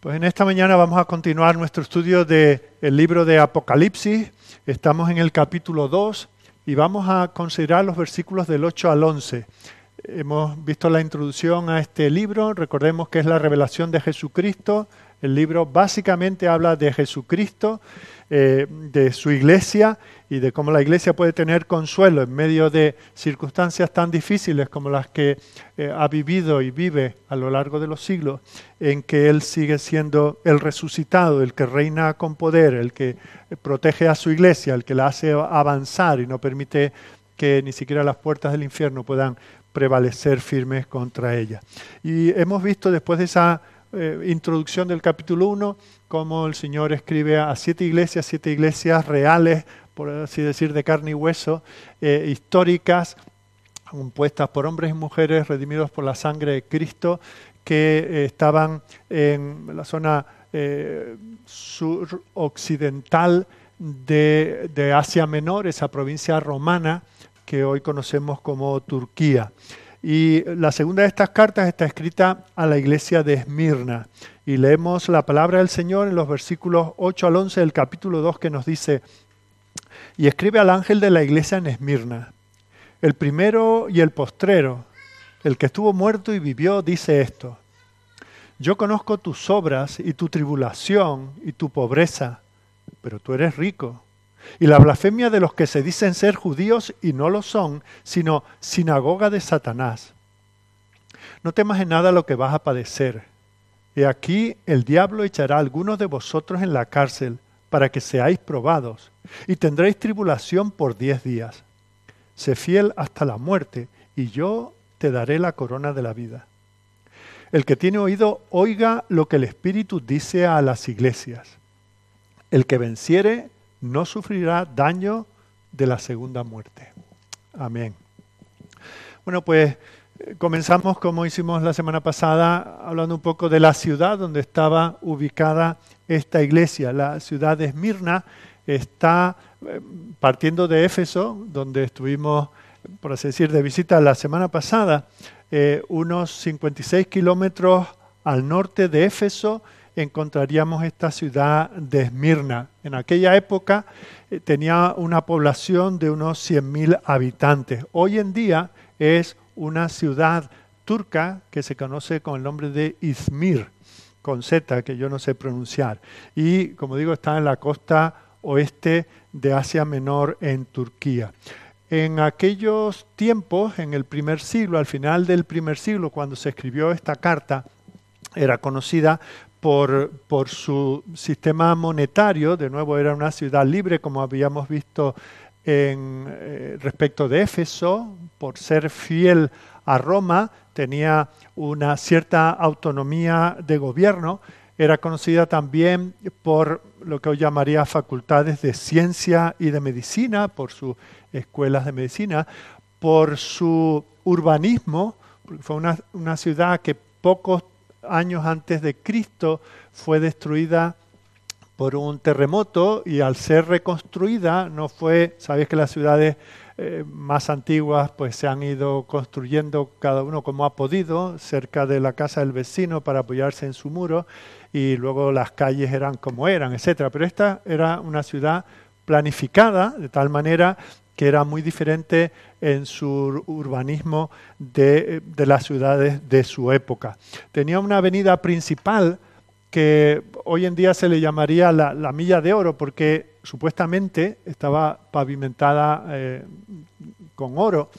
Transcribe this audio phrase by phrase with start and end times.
[0.00, 4.30] Pues en esta mañana vamos a continuar nuestro estudio del libro de Apocalipsis.
[4.64, 6.28] Estamos en el capítulo 2
[6.66, 9.46] y vamos a considerar los versículos del 8 al 11.
[10.04, 14.86] Hemos visto la introducción a este libro, recordemos que es la revelación de Jesucristo.
[15.20, 17.80] El libro básicamente habla de Jesucristo,
[18.30, 19.98] eh, de su iglesia
[20.28, 24.90] y de cómo la iglesia puede tener consuelo en medio de circunstancias tan difíciles como
[24.90, 25.38] las que
[25.76, 28.40] eh, ha vivido y vive a lo largo de los siglos,
[28.78, 33.16] en que Él sigue siendo el resucitado, el que reina con poder, el que
[33.62, 36.92] protege a su iglesia, el que la hace avanzar y no permite
[37.34, 39.38] que ni siquiera las puertas del infierno puedan
[39.72, 41.60] prevalecer firmes contra ella.
[42.02, 45.78] Y hemos visto después de esa eh, introducción del capítulo 1
[46.08, 49.64] cómo el Señor escribe a siete iglesias, siete iglesias reales,
[49.94, 51.62] por así decir, de carne y hueso,
[52.02, 53.16] eh, históricas,
[53.90, 57.18] compuestas por hombres y mujeres redimidos por la sangre de Cristo,
[57.64, 60.26] que eh, estaban en la zona
[61.44, 63.46] suroccidental
[63.78, 67.02] de, de Asia Menor, esa provincia romana
[67.44, 69.52] que hoy conocemos como Turquía.
[70.02, 74.06] Y la segunda de estas cartas está escrita a la iglesia de Esmirna.
[74.46, 78.38] Y leemos la palabra del Señor en los versículos 8 al 11 del capítulo 2
[78.38, 79.02] que nos dice,
[80.16, 82.32] y escribe al ángel de la iglesia en Esmirna.
[83.02, 84.84] El primero y el postrero,
[85.44, 87.58] el que estuvo muerto y vivió, dice esto.
[88.58, 92.40] Yo conozco tus obras y tu tribulación y tu pobreza,
[93.00, 94.02] pero tú eres rico.
[94.60, 98.44] Y la blasfemia de los que se dicen ser judíos y no lo son, sino
[98.60, 100.14] sinagoga de Satanás.
[101.42, 103.24] No temas en nada lo que vas a padecer.
[103.94, 107.38] He aquí el diablo echará a algunos de vosotros en la cárcel
[107.70, 109.10] para que seáis probados,
[109.46, 111.62] y tendréis tribulación por diez días.
[112.34, 116.46] Sé fiel hasta la muerte, y yo te daré la corona de la vida.
[117.52, 121.48] El que tiene oído, oiga lo que el Espíritu dice a las iglesias.
[122.50, 123.48] El que venciere
[123.80, 125.26] no sufrirá daño
[125.72, 126.92] de la segunda muerte.
[127.58, 127.94] Amén.
[129.24, 129.76] Bueno, pues
[130.20, 134.98] eh, comenzamos como hicimos la semana pasada, hablando un poco de la ciudad donde estaba
[135.02, 136.92] ubicada esta iglesia.
[136.92, 138.24] La ciudad de Esmirna
[138.66, 139.36] está
[139.66, 139.80] eh,
[140.18, 142.48] partiendo de Éfeso, donde estuvimos,
[143.00, 145.06] por así decir, de visita la semana pasada,
[145.50, 147.86] eh, unos 56 kilómetros
[148.24, 149.62] al norte de Éfeso
[150.02, 152.68] encontraríamos esta ciudad de Esmirna.
[152.84, 153.84] En aquella época
[154.30, 157.84] eh, tenía una población de unos 100.000 habitantes.
[157.92, 160.50] Hoy en día es una ciudad
[160.84, 163.66] turca que se conoce con el nombre de Izmir
[164.22, 166.00] con Z, que yo no sé pronunciar.
[166.34, 171.32] Y, como digo, está en la costa oeste de Asia Menor, en Turquía.
[171.90, 176.92] En aquellos tiempos, en el primer siglo, al final del primer siglo, cuando se escribió
[176.92, 177.64] esta carta,
[178.34, 179.20] era conocida
[179.60, 185.14] por, su sistema monetario, de nuevo era una ciudad libre, como habíamos visto
[185.64, 189.50] eh, respecto de Éfeso, por ser fiel
[189.84, 194.40] a Roma, tenía una cierta autonomía de gobierno,
[194.76, 200.70] era conocida también por lo que hoy llamaría facultades de ciencia y de medicina, por
[200.70, 200.94] sus
[201.32, 202.46] escuelas de medicina,
[203.00, 207.64] por su urbanismo, porque fue una, una ciudad que pocos
[208.10, 209.60] años antes de Cristo
[209.92, 210.96] fue destruida
[211.76, 216.36] por un terremoto y al ser reconstruida no fue, sabéis que las ciudades
[216.76, 222.00] eh, más antiguas pues se han ido construyendo cada uno como ha podido cerca de
[222.00, 224.26] la casa del vecino para apoyarse en su muro
[224.72, 227.10] y luego las calles eran como eran, etcétera.
[227.10, 228.64] Pero esta era una ciudad
[229.04, 230.78] planificada de tal manera
[231.14, 232.30] que era muy diferente
[232.60, 237.16] en su urbanismo de, de las ciudades de su época.
[237.52, 239.18] Tenía una avenida principal
[239.70, 244.98] que hoy en día se le llamaría la, la milla de oro porque supuestamente estaba
[245.10, 246.44] pavimentada eh,
[247.34, 247.90] con oro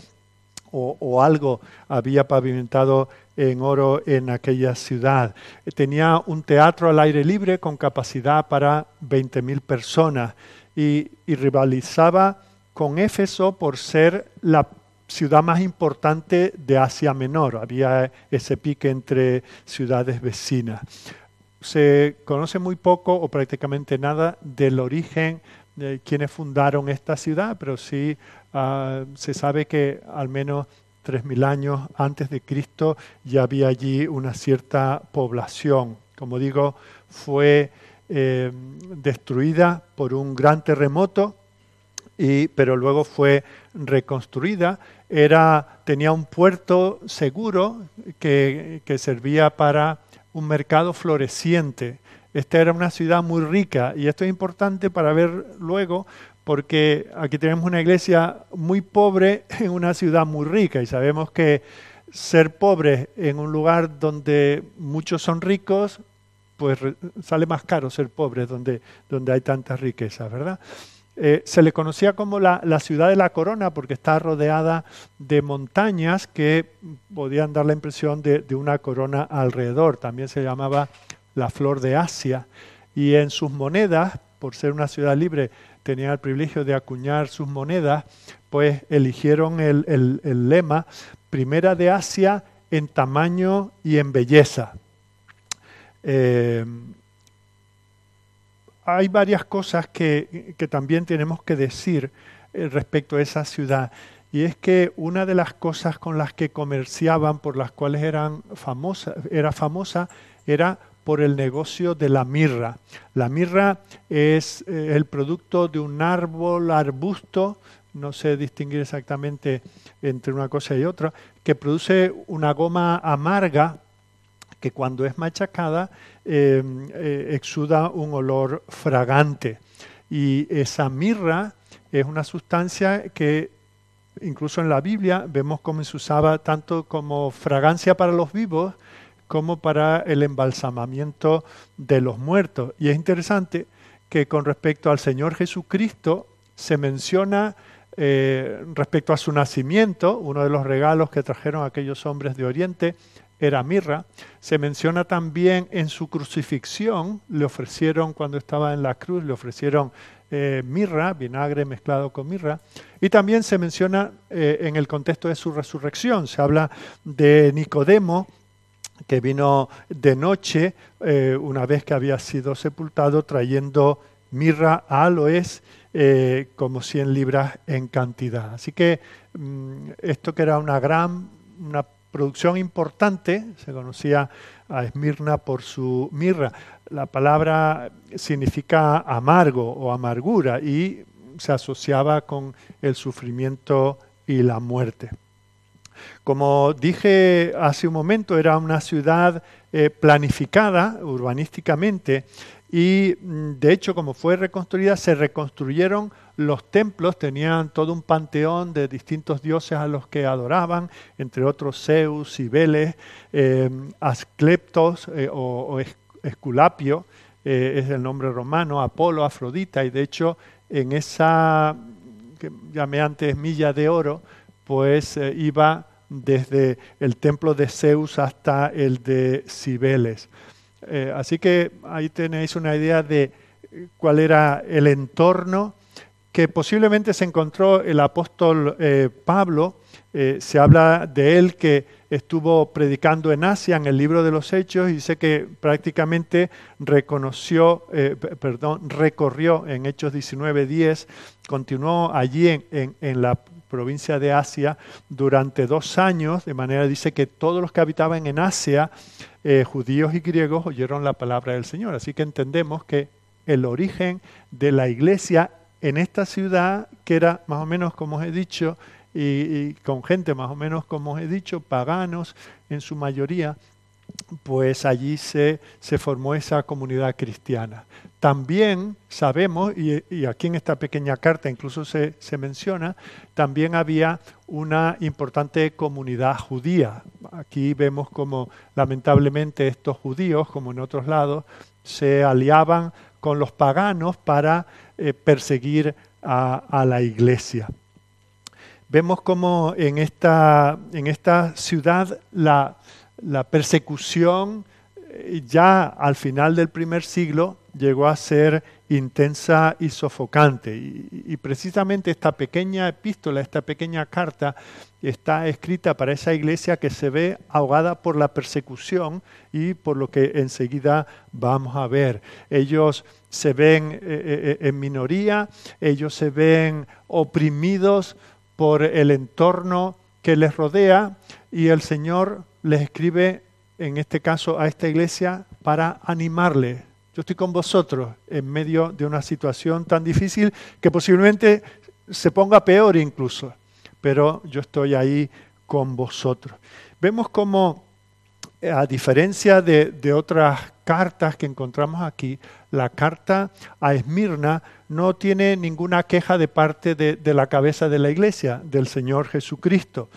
[0.72, 5.34] o, algo había pavimentado en oro en aquella ciudad.
[5.74, 10.36] Tenía un teatro al aire libre con capacidad para 20.000 personas
[10.76, 12.44] y, y rivalizaba
[12.80, 14.66] con Éfeso por ser la
[15.06, 17.58] ciudad más importante de Asia Menor.
[17.58, 20.80] Había ese pique entre ciudades vecinas
[21.62, 25.42] se conoce muy poco o prácticamente nada del origen
[25.76, 28.18] de quienes fundaron esta ciudad, pero sí
[28.54, 30.68] ah, se sabe que al menos
[31.06, 35.98] 3.000 años antes de Cristo ya había allí una cierta población.
[36.18, 36.76] Como digo,
[37.10, 37.72] fue
[38.08, 38.52] eh,
[38.96, 41.36] destruida por un gran terremoto,
[42.20, 44.78] y, pero luego fue reconstruida.
[45.10, 47.86] Era, tenía un puerto seguro
[48.20, 50.00] que, que servía para
[50.34, 52.00] un mercado floreciente.
[52.34, 56.06] Esta era una ciudad muy rica y esto es importante para ver luego
[56.44, 61.64] porque aquí tenemos una iglesia muy pobre en una ciudad muy rica y sabemos que
[62.12, 66.02] ser pobre en un lugar donde muchos son ricos,
[66.58, 66.80] pues
[67.24, 70.60] sale más caro ser pobre donde, donde hay tantas riquezas, ¿verdad?
[71.22, 74.86] Eh, se le conocía como la, ciudad de la corona porque está rodeada
[75.18, 76.72] de montañas que
[77.14, 79.98] podían dar la impresión de, una corona alrededor.
[79.98, 80.88] También se llamaba
[81.36, 82.48] la flor de Asia.
[82.96, 85.52] Y en sus monedas, por ser una ciudad libre,
[85.84, 88.06] tenían el privilegio de acuñar sus monedas,
[88.50, 90.88] pues eligieron el, lema
[91.30, 94.74] Primera de Asia en tamaño y en belleza.
[96.02, 96.66] Eh,
[98.96, 102.12] hay varias cosas que, también tenemos que decir
[102.54, 103.92] eh, respecto a esa ciudad.
[104.32, 108.44] Y es que una de las cosas con las que comerciaban, por las cuales eran
[108.54, 110.08] famosa, era famosa,
[110.46, 112.78] era por el negocio de la mirra.
[113.16, 117.58] La mirra es eh, el producto de un árbol, arbusto,
[117.94, 119.64] no sé distinguir exactamente
[120.02, 121.14] entre una cosa y otra,
[121.44, 123.80] que produce una goma amarga
[124.60, 125.90] que cuando es machacada
[126.26, 126.64] eh,
[126.94, 129.60] eh, exuda un olor fragante.
[130.10, 131.54] Y esa mirra
[131.92, 133.52] es una sustancia que
[134.22, 138.74] incluso en la Biblia vemos cómo se usaba tanto como fragancia para los vivos
[139.28, 141.46] como para el embalsamamiento
[141.78, 142.74] de los muertos.
[142.80, 143.68] Y es interesante
[144.10, 147.56] que con respecto al Señor Jesucristo se menciona
[147.96, 152.96] eh, respecto a su nacimiento, uno de los regalos que trajeron aquellos hombres de Oriente,
[153.40, 154.06] era mirra.
[154.40, 159.92] Se menciona también en su crucifixión, le ofrecieron cuando estaba en la cruz, le ofrecieron
[160.32, 162.60] eh, mirra, vinagre mezclado con mirra.
[163.02, 166.70] Y también se menciona eh, en el contexto de su resurrección, se habla
[167.04, 168.28] de Nicodemo,
[169.08, 175.64] que vino de noche, eh, una vez que había sido sepultado, trayendo mirra a aloes
[176.56, 178.54] como 100 libras en cantidad.
[178.54, 179.00] Así que
[179.34, 181.28] mm, esto que era una gran,
[182.12, 184.30] producción importante, se conocía
[184.68, 186.52] a Esmirna por su mirra.
[186.90, 191.06] La palabra significa amargo o amargura y
[191.38, 195.10] se asociaba con el sufrimiento y la muerte.
[196.24, 202.26] Como dije hace un momento, era una ciudad eh, planificada urbanísticamente
[202.72, 208.72] y mm, de hecho como fue reconstruida se reconstruyeron los templos tenían todo un panteón
[208.72, 212.96] de distintos dioses a los que adoraban, entre otros Zeus, Cibeles,
[213.34, 213.70] eh,
[214.00, 215.82] Ascleptos eh, o,
[216.24, 217.06] Esculapio,
[217.44, 220.38] eh, es el nombre romano, Apolo, Afrodita, y de hecho
[220.70, 221.76] en esa,
[222.40, 224.22] que llamé antes milla de oro,
[224.64, 230.30] pues iba desde el templo de Zeus hasta el de Cibeles.
[231.16, 233.32] así que ahí tenéis una idea de
[233.98, 235.79] cuál era el entorno
[236.32, 239.76] que posiblemente se encontró el apóstol eh, Pablo.
[240.14, 244.52] Eh, se habla de él que estuvo predicando en Asia en el libro de los
[244.54, 246.50] Hechos y dice que prácticamente
[246.80, 251.08] reconoció, eh, perdón, recorrió en Hechos 19:10,
[251.48, 253.36] continuó allí en, en, la
[253.70, 254.78] provincia de Asia
[255.10, 258.90] durante dos años, de manera dice que todos los que habitaban en Asia,
[259.66, 261.94] judíos y griegos, oyeron la palabra del Señor.
[261.94, 263.10] Así que entendemos que
[263.46, 265.52] el origen de la iglesia
[265.82, 268.78] en esta ciudad, que era más o menos como os he dicho,
[269.14, 272.36] y, con gente más o menos como os he dicho, paganos
[272.70, 273.58] en su mayoría,
[274.44, 277.86] pues allí se, se formó esa comunidad cristiana.
[278.20, 282.96] También sabemos, y, aquí en esta pequeña carta incluso se, se, menciona,
[283.34, 287.04] también había una importante comunidad judía.
[287.32, 291.46] Aquí vemos como lamentablemente estos judíos, como en otros lados,
[291.84, 294.68] se aliaban con los paganos para
[295.02, 297.70] eh, perseguir a, la iglesia.
[298.90, 302.76] Vemos como en esta, en esta ciudad la,
[303.50, 304.66] persecución
[305.10, 310.76] eh, ya al final del primer siglo llegó a ser intensa y sofocante.
[310.76, 314.56] y, precisamente esta pequeña epístola, esta pequeña carta,
[315.02, 320.10] está escrita para esa iglesia que se ve ahogada por la persecución y por lo
[320.10, 322.22] que enseguida vamos a ver.
[322.50, 328.18] Ellos se ven eh, eh, eh, en minoría, ellos se ven oprimidos
[328.56, 331.18] por el entorno que les rodea
[331.52, 333.44] y el Señor les escribe,
[333.78, 336.89] en este caso, a esta iglesia para animarle.
[337.20, 341.62] Yo estoy con vosotros en medio de una situación tan difícil que posiblemente
[342.10, 343.54] se ponga peor incluso,
[344.00, 345.30] pero yo estoy ahí
[345.66, 346.58] con vosotros.
[347.02, 347.84] Vemos cómo
[348.62, 352.40] a diferencia de, otras cartas que encontramos aquí,
[352.72, 358.12] la carta a Esmirna no tiene ninguna queja de parte de, la cabeza de la
[358.12, 360.08] iglesia, del Señor Jesucristo.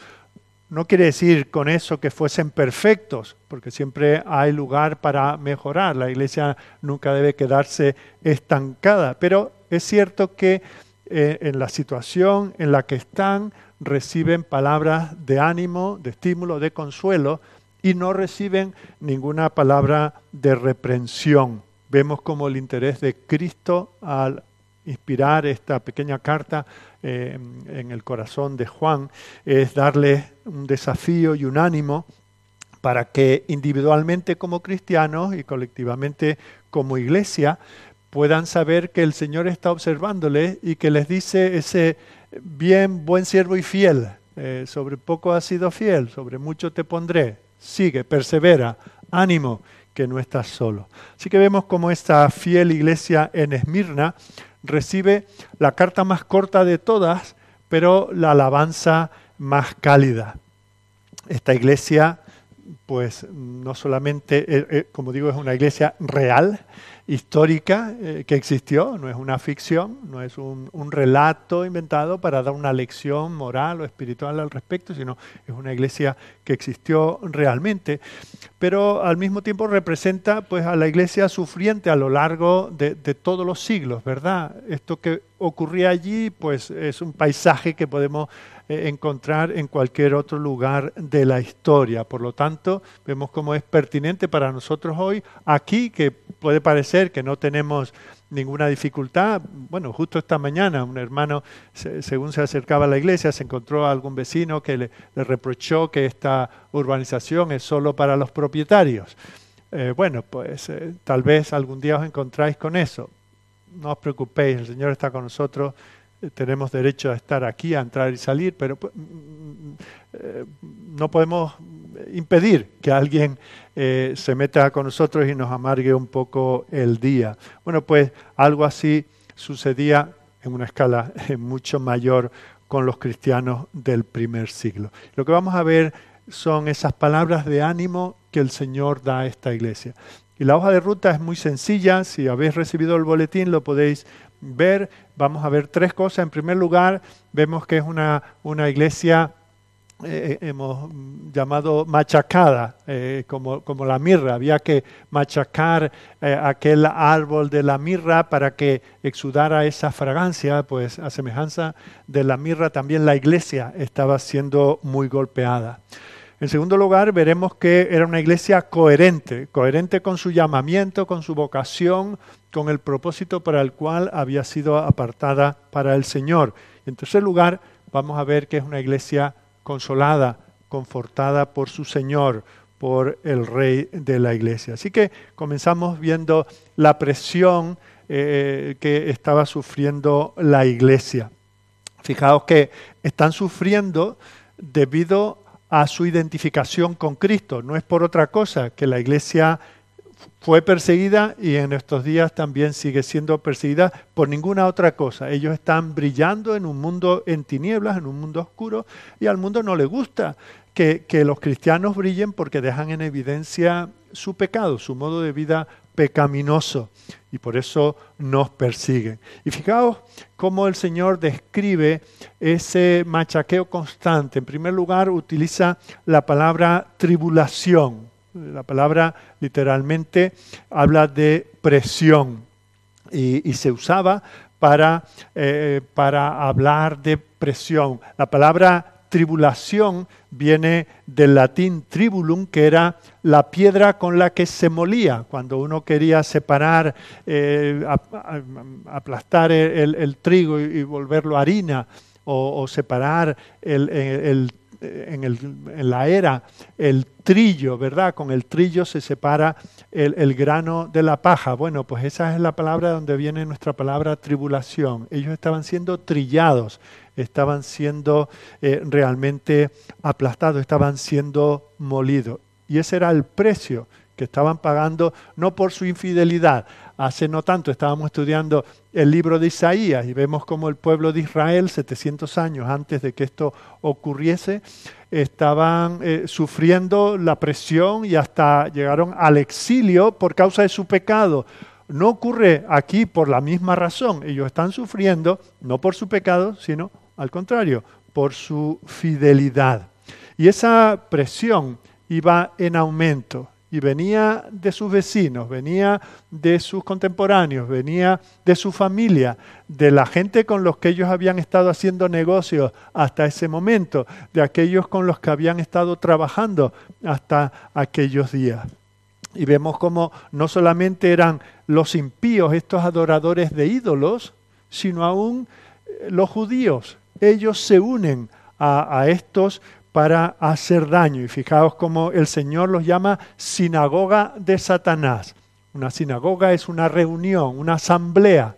[0.72, 5.96] No quiere decir con eso que fuesen perfectos, porque siempre hay lugar para mejorar.
[5.96, 10.62] La iglesia nunca debe quedarse estancada, pero es cierto que
[11.04, 16.72] eh, en la situación en la que están reciben palabras de ánimo, de estímulo, de
[16.72, 17.42] consuelo,
[17.82, 21.62] y no reciben ninguna palabra de reprensión.
[21.90, 24.42] Vemos como el interés de Cristo al
[24.86, 26.64] inspirar esta pequeña carta
[27.02, 29.10] eh, en el corazón de Juan
[29.44, 32.06] es darle un desafío y un ánimo
[32.80, 36.38] para que individualmente como cristianos y colectivamente
[36.70, 37.58] como iglesia
[38.10, 41.96] puedan saber que el Señor está observándole y que les dice ese
[42.42, 47.38] bien, buen siervo y fiel, eh, sobre poco has sido fiel, sobre mucho te pondré,
[47.58, 48.76] sigue, persevera,
[49.10, 49.62] ánimo,
[49.94, 50.88] que no estás solo.
[51.18, 54.14] Así que vemos como esta fiel iglesia en Esmirna
[54.62, 55.26] recibe
[55.58, 57.36] la carta más corta de todas,
[57.68, 60.36] pero la alabanza más cálida.
[61.28, 62.20] Esta iglesia,
[62.86, 66.60] pues no solamente, eh, eh, como digo, es una iglesia real,
[67.06, 72.54] histórica eh, que existió, no es una ficción, no es un, relato inventado para dar
[72.54, 75.16] una lección moral o espiritual al respecto, sino
[75.46, 78.00] es una iglesia que existió realmente,
[78.58, 83.46] pero al mismo tiempo representa pues a la iglesia sufriente a lo largo de, todos
[83.46, 84.54] los siglos, ¿verdad?
[84.68, 88.28] Esto que ocurría allí pues es un paisaje que podemos
[88.68, 92.04] eh, encontrar en cualquier otro lugar de la historia.
[92.04, 97.22] Por lo tanto, vemos cómo es pertinente para nosotros hoy aquí, que puede parecer que
[97.22, 97.94] no tenemos
[98.28, 99.40] ninguna dificultad.
[99.70, 103.92] Bueno, justo esta mañana un hermano, según se acercaba a la iglesia, se encontró a
[103.92, 109.16] algún vecino que le, reprochó que esta urbanización es solo para los propietarios.
[109.70, 113.08] Eh, bueno, pues eh, tal vez algún día os encontráis con eso.
[113.80, 115.72] No os preocupéis, el Señor está con nosotros
[116.30, 119.72] tenemos derecho a estar aquí, a entrar y salir, pero pues, mm,
[120.14, 121.54] eh, no podemos
[122.12, 123.38] impedir que alguien
[123.74, 127.36] eh, se meta con nosotros y nos amargue un poco el día.
[127.64, 130.12] Bueno, pues algo así sucedía
[130.42, 132.30] en una escala mucho mayor
[132.68, 134.92] con los cristianos del primer siglo.
[135.14, 135.92] Lo que vamos a ver
[136.28, 139.94] son esas palabras de ánimo que el Señor da a esta iglesia.
[140.38, 144.06] Y la hoja de ruta es muy sencilla, si habéis recibido el boletín lo podéis
[144.42, 146.24] ver, vamos a ver tres cosas.
[146.24, 147.00] En primer lugar,
[147.32, 149.32] vemos que es una, una iglesia,
[150.04, 150.90] eh, eh, hemos
[151.32, 154.34] llamado machacada, eh, como, como, la mirra.
[154.34, 161.08] Había que machacar aquel árbol de la mirra para que exudara esa fragancia, pues a
[161.08, 161.76] semejanza
[162.08, 165.80] de la mirra también la iglesia estaba siendo muy golpeada.
[166.42, 171.36] En segundo lugar, veremos que era una iglesia coherente, coherente con su llamamiento, con su
[171.36, 172.18] vocación,
[172.52, 176.52] con el propósito para el cual había sido apartada para el Señor.
[176.84, 177.60] en tercer lugar,
[177.92, 182.42] vamos a ver que es una iglesia consolada, confortada por su Señor,
[182.76, 184.74] por el Rey de la iglesia.
[184.74, 191.30] Así que comenzamos viendo la presión eh, que estaba sufriendo la iglesia.
[192.02, 192.72] Fijaos que
[193.04, 194.18] están sufriendo
[194.58, 195.41] debido
[195.72, 197.62] a su identificación con Cristo.
[197.62, 199.58] No es por otra cosa que la iglesia
[200.42, 205.30] fue perseguida y en estos días también sigue siendo perseguida por ninguna otra cosa.
[205.30, 208.84] Ellos están brillando en un mundo en tinieblas, en un mundo oscuro,
[209.18, 210.36] y al mundo no le gusta
[210.74, 215.68] que, que los cristianos brillen porque dejan en evidencia su pecado, su modo de vida
[215.94, 216.90] pecaminoso
[217.30, 219.18] y por eso nos persiguen.
[219.44, 219.98] Y fijaos
[220.36, 222.02] cómo el Señor describe
[222.38, 224.38] ese machaqueo constante.
[224.38, 228.10] En primer lugar, utiliza la palabra tribulación.
[228.34, 230.32] La palabra literalmente
[230.70, 232.44] habla de presión
[233.10, 234.22] y, se usaba
[234.58, 238.00] para, eh, para hablar de presión.
[238.16, 244.70] La palabra tribulación viene del latín tribulum, que era la piedra con la que se
[244.70, 245.26] molía.
[245.28, 246.94] Cuando uno quería separar,
[247.26, 247.86] eh,
[248.86, 251.86] aplastar el, trigo y, volverlo harina,
[252.24, 254.48] o, separar en,
[255.90, 256.42] la era
[256.78, 258.14] el trillo, ¿verdad?
[258.14, 259.56] Con el trillo se separa
[259.90, 261.52] el, grano de la paja.
[261.52, 265.06] Bueno, pues esa es la palabra donde viene nuestra palabra tribulación.
[265.10, 266.80] Ellos estaban siendo trillados
[267.16, 268.28] estaban siendo
[268.60, 269.70] eh, realmente
[270.02, 272.40] aplastados, estaban siendo molidos.
[272.68, 276.66] Y ese era el precio que estaban pagando, no por su infidelidad.
[276.96, 281.20] Hace no tanto estábamos estudiando el libro de Isaías y vemos como el pueblo de
[281.20, 284.62] Israel, 700 años antes de que esto ocurriese,
[285.10, 291.46] estaban eh, sufriendo la presión y hasta llegaron al exilio por causa de su pecado.
[291.88, 294.22] No ocurre aquí por la misma razón.
[294.24, 296.90] Ellos están sufriendo no por su pecado, sino
[297.22, 299.86] al contrario, por su fidelidad.
[300.36, 306.00] Y esa presión iba en aumento y venía de sus vecinos, venía
[306.32, 309.38] de sus contemporáneos, venía de su familia,
[309.68, 314.42] de la gente con los que ellos habían estado haciendo negocios hasta ese momento, de
[314.42, 316.72] aquellos con los que habían estado trabajando
[317.04, 318.66] hasta aquellos días.
[319.32, 324.34] Y vemos como no solamente eran los impíos, estos adoradores de ídolos,
[324.68, 325.46] sino aún
[325.86, 326.98] eh, los judíos.
[327.22, 329.62] Ellos se unen a, estos
[329.92, 331.22] para hacer daño.
[331.22, 335.36] Y fijaos cómo el Señor los llama sinagoga de Satanás.
[335.72, 338.56] Una sinagoga es una reunión, una asamblea.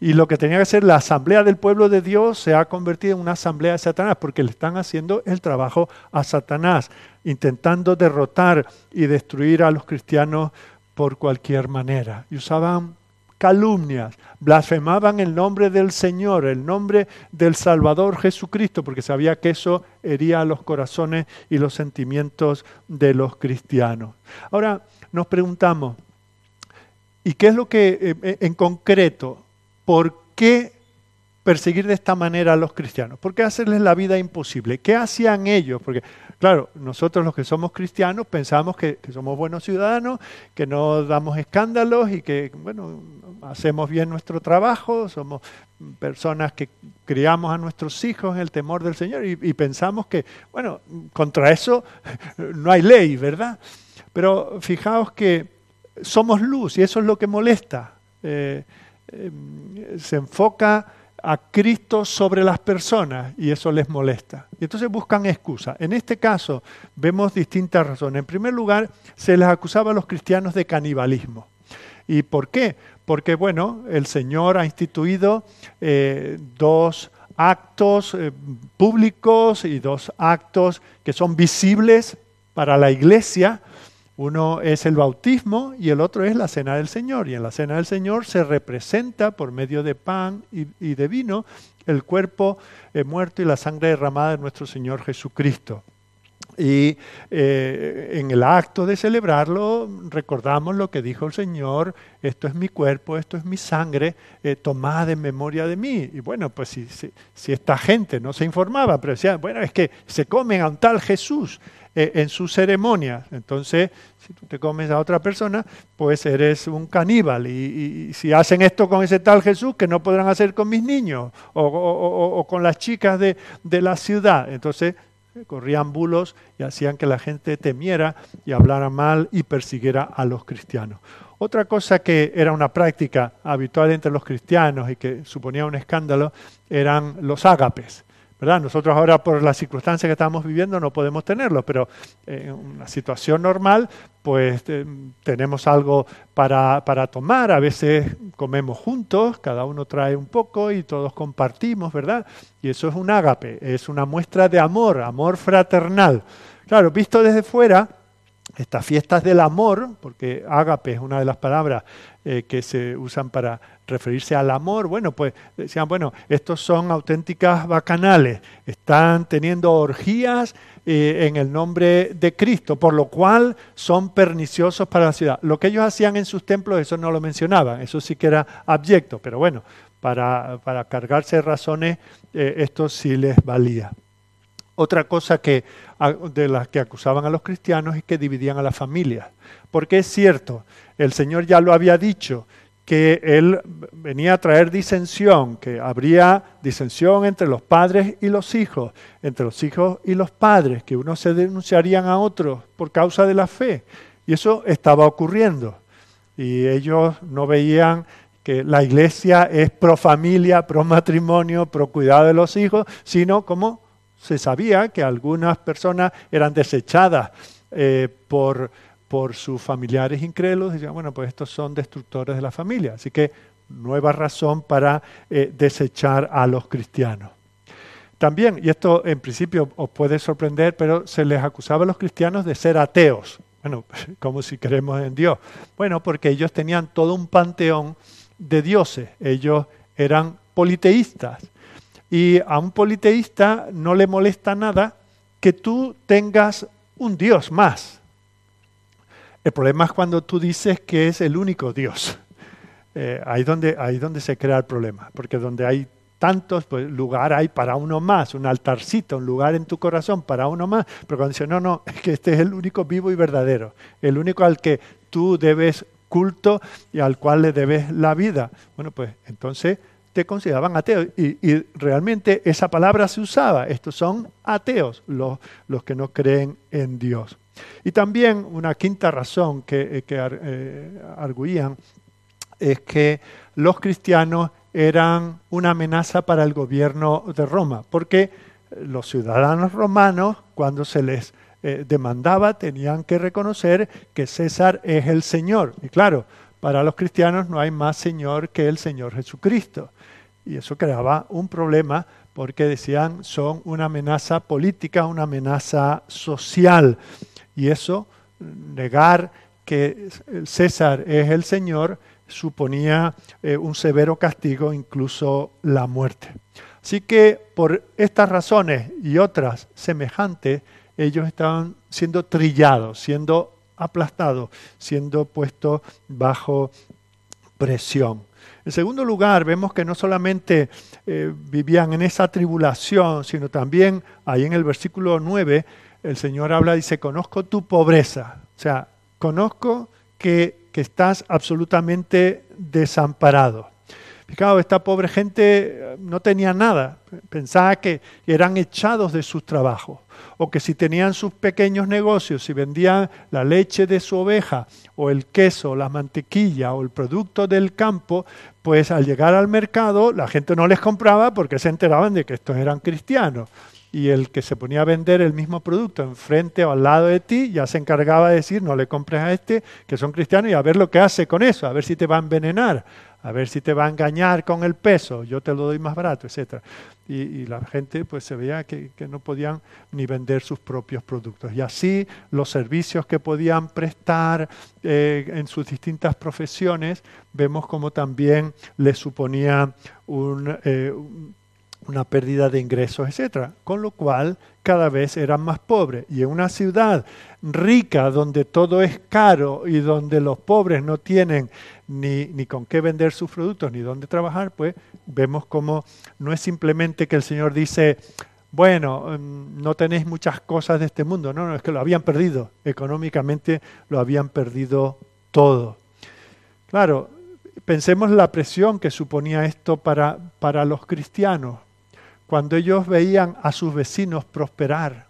[0.00, 3.16] Y lo que tenía que ser la asamblea del pueblo de Dios se ha convertido
[3.16, 6.92] en una asamblea de Satanás, porque le están haciendo el trabajo a Satanás,
[7.24, 10.52] intentando derrotar y destruir a los cristianos
[10.94, 12.26] por cualquier manera.
[12.30, 12.94] Y usaban
[13.38, 19.84] calumnias, blasfemaban el nombre del Señor, el nombre del Salvador Jesucristo, porque sabía que eso
[20.02, 24.14] hería los corazones y los sentimientos de los cristianos.
[24.50, 25.96] Ahora nos preguntamos,
[27.22, 29.42] ¿y qué es lo que eh, eh, en concreto,
[29.84, 30.72] por qué
[31.42, 33.18] perseguir de esta manera a los cristianos?
[33.18, 34.78] ¿Por qué hacerles la vida imposible?
[34.78, 35.80] ¿Qué hacían ellos?
[35.84, 36.02] Porque
[36.44, 40.20] Claro, nosotros los que somos cristianos pensamos que, somos buenos ciudadanos,
[40.52, 43.00] que no damos escándalos y que, bueno,
[43.40, 45.40] hacemos bien nuestro trabajo, somos
[45.98, 46.68] personas que
[47.06, 50.82] criamos a nuestros hijos en el temor del Señor y, pensamos que, bueno,
[51.14, 51.82] contra eso
[52.36, 53.58] no hay ley, ¿verdad?
[54.12, 55.48] Pero fijaos que
[56.02, 57.94] somos luz y eso es lo que molesta.
[58.22, 58.64] Eh,
[59.08, 60.92] em, se enfoca
[61.24, 64.46] a Cristo sobre las personas y eso les molesta.
[64.60, 65.76] Y entonces buscan excusa.
[65.78, 66.62] En este caso
[66.94, 68.20] vemos distintas razones.
[68.20, 71.48] En primer lugar, se les acusaba a los cristianos de canibalismo.
[72.06, 72.76] ¿Y por qué?
[73.06, 75.44] Porque, bueno, el Señor ha instituido
[75.80, 78.30] eh, dos actos eh,
[78.76, 82.16] públicos y dos actos que son visibles
[82.52, 83.60] para la iglesia,
[84.16, 87.28] uno es el bautismo y el otro es la cena del Señor.
[87.28, 91.44] Y en la cena del Señor se representa por medio de pan y, de vino
[91.86, 92.58] el cuerpo
[92.94, 95.82] eh, muerto y la sangre derramada de nuestro Señor Jesucristo.
[96.56, 96.96] Y
[97.30, 102.68] eh, en el acto de celebrarlo recordamos lo que dijo el Señor, esto es mi
[102.68, 106.10] cuerpo, esto es mi sangre, eh, tomad en memoria de mí.
[106.12, 109.90] Y bueno, pues si, si, esta gente no se informaba, pero decía, bueno, es que
[110.06, 111.60] se comen a un tal Jesús,
[111.96, 113.24] eh, en su ceremonia.
[113.30, 113.88] Entonces,
[114.18, 115.64] si tú te comes a otra persona,
[115.94, 117.46] pues eres un caníbal.
[117.46, 121.30] Y, si hacen esto con ese tal Jesús, que no podrán hacer con mis niños
[121.52, 124.52] o, con las chicas de, de la ciudad.
[124.52, 124.96] Entonces,
[125.46, 128.16] corrían bulos y hacían que la gente temiera
[128.46, 131.00] y hablara mal y persiguiera a los cristianos.
[131.38, 136.32] Otra cosa que era una práctica habitual entre los cristianos y que suponía un escándalo
[136.70, 138.04] eran los ágapes.
[138.40, 141.88] Nosotros ahora por las circunstancias que estamos viviendo no podemos tenerlo, pero
[142.26, 143.88] en una situación normal
[144.20, 144.84] pues eh,
[145.22, 150.82] tenemos algo para, para, tomar, a veces comemos juntos, cada uno trae un poco y
[150.82, 152.26] todos compartimos, ¿verdad?
[152.60, 156.22] Y eso es un ágape, es una muestra de amor, amor fraternal.
[156.66, 157.88] Claro, visto desde fuera,
[158.56, 161.84] estas fiestas del amor, porque ágape es una de las palabras
[162.24, 167.66] eh, que se usan para referirse al amor, bueno, pues decían, bueno, estos son auténticas
[167.66, 170.54] bacanales, están teniendo orgías
[170.86, 175.38] eh, en el nombre de Cristo, por lo cual son perniciosos para la ciudad.
[175.42, 178.46] Lo que ellos hacían en sus templos, eso no lo mencionaban, eso sí que era
[178.66, 179.62] abyecto, pero bueno,
[180.00, 181.98] para, para cargarse razones,
[182.32, 183.90] eh, esto sí les valía.
[184.76, 185.64] Otra cosa que,
[186.32, 189.28] de las que acusaban a los cristianos es que dividían a las familias.
[189.70, 190.64] Porque es cierto,
[190.98, 192.46] el Señor ya lo había dicho,
[192.84, 193.60] que Él
[193.92, 199.62] venía a traer disensión, que habría disensión entre los padres y los hijos, entre los
[199.62, 203.84] hijos y los padres, que unos se denunciarían a otros por causa de la fe.
[204.26, 205.78] Y eso estaba ocurriendo.
[206.36, 208.06] Y ellos no veían
[208.42, 213.83] que la iglesia es pro familia, pro matrimonio, pro cuidado de los hijos, sino como
[214.24, 217.30] se sabía que algunas personas eran desechadas
[217.70, 218.70] eh, por,
[219.06, 222.94] por sus familiares incrédulos, decían, bueno, pues estos son destructores de la familia.
[222.94, 223.30] Así que
[223.68, 227.32] nueva razón para eh, desechar a los cristianos.
[228.16, 232.46] También, y esto en principio os puede sorprender, pero se les acusaba a los cristianos
[232.46, 233.40] de ser ateos.
[233.62, 233.84] Bueno,
[234.20, 235.36] como si creemos en Dios.
[235.76, 237.94] Bueno, porque ellos tenían todo un panteón
[238.38, 239.10] de dioses.
[239.20, 241.42] Ellos eran politeístas.
[242.14, 244.94] Y a un politeísta no le molesta nada
[245.40, 246.64] que tú tengas
[246.96, 248.00] un Dios más.
[249.42, 252.16] El problema es cuando tú dices que es el único Dios.
[252.94, 255.88] Eh, ahí, donde, ahí donde se crea el problema, porque donde hay
[256.20, 260.46] tantos, pues lugar hay para uno más, un altarcito, un lugar en tu corazón para
[260.46, 260.86] uno más.
[261.08, 264.18] Pero cuando dice, no, no, es que este es el único vivo y verdadero, el
[264.18, 264.78] único al que
[265.10, 266.60] tú debes culto
[266.92, 268.52] y al cual le debes la vida.
[268.76, 269.80] Bueno, pues entonces
[270.14, 271.08] te consideraban ateos.
[271.18, 273.66] Y, realmente esa palabra se usaba.
[273.66, 277.36] Estos son ateos, los, los que no creen en Dios.
[277.82, 281.76] Y también una quinta razón que, eh, eh, arguían
[282.58, 283.20] es que
[283.56, 288.30] los cristianos eran una amenaza para el gobierno de Roma, porque
[288.80, 295.22] los ciudadanos romanos, cuando se les eh, demandaba, tenían que reconocer que César es el
[295.22, 295.74] Señor.
[295.82, 296.24] Y claro,
[296.60, 299.90] para los cristianos no hay más Señor que el Señor Jesucristo.
[300.44, 306.98] Y eso creaba un problema porque decían son una amenaza política, una amenaza social.
[307.56, 308.06] Y eso,
[308.38, 309.32] negar
[309.64, 310.08] que
[310.44, 316.34] César es el Señor, suponía eh, un severo castigo, incluso la muerte.
[316.82, 320.62] Así que por estas razones y otras semejantes,
[320.96, 326.70] ellos estaban siendo trillados, siendo aplastados, siendo puestos bajo
[327.56, 328.22] presión.
[328.64, 330.70] En segundo lugar, vemos que no solamente
[331.06, 335.64] eh, vivían en esa tribulación, sino también ahí en el versículo 9,
[336.02, 338.40] el Señor habla, y dice, conozco tu pobreza.
[338.56, 343.70] O sea, conozco que que estás absolutamente desamparado.
[344.26, 350.00] Fijaos, esta pobre gente eh, no tenía nada, pensaba que eran echados de sus trabajos,
[350.38, 355.10] o que si tenían sus pequeños negocios, si vendían la leche de su oveja, o
[355.10, 358.24] el queso, la mantequilla, o el producto del campo,
[358.62, 362.34] pues al llegar al mercado la gente no les compraba porque se enteraban de que
[362.34, 363.50] estos eran cristianos.
[363.92, 367.20] Y el que se ponía a vender el mismo producto enfrente o al lado de
[367.20, 370.54] ti ya se encargaba de decir no le compres a este que son cristianos y
[370.54, 372.84] a ver lo que hace con eso, a ver si te va a envenenar,
[373.24, 375.94] a ver si te va a engañar con el peso, yo te lo doy más
[375.94, 376.62] barato, etc.
[377.08, 381.50] Y, la gente pues se veía que, no podían ni vender sus propios productos.
[381.52, 384.48] Y así los servicios que podían prestar
[384.82, 389.74] eh, en sus distintas profesiones, vemos como también les suponía
[390.06, 390.92] un, eh,
[391.86, 393.50] una pérdida de ingresos, etc.
[393.64, 396.06] Con lo cual cada vez eran más pobres.
[396.08, 397.04] Y en una ciudad
[397.42, 401.50] rica donde todo es caro y donde los pobres no tienen
[401.86, 404.74] ni, ni con qué vender sus productos ni dónde trabajar, pues
[405.06, 405.84] vemos como
[406.18, 407.98] no es simplemente que el Señor dice,
[408.50, 411.32] bueno, mm, no tenéis muchas cosas de este mundo.
[411.32, 412.50] No, no, es que lo habían perdido.
[412.64, 414.98] Económicamente lo habían perdido
[415.30, 415.76] todo.
[416.68, 417.10] Claro,
[417.64, 421.63] pensemos la presión que suponía esto para, para los cristianos
[422.26, 425.06] cuando ellos veían a sus vecinos prosperar,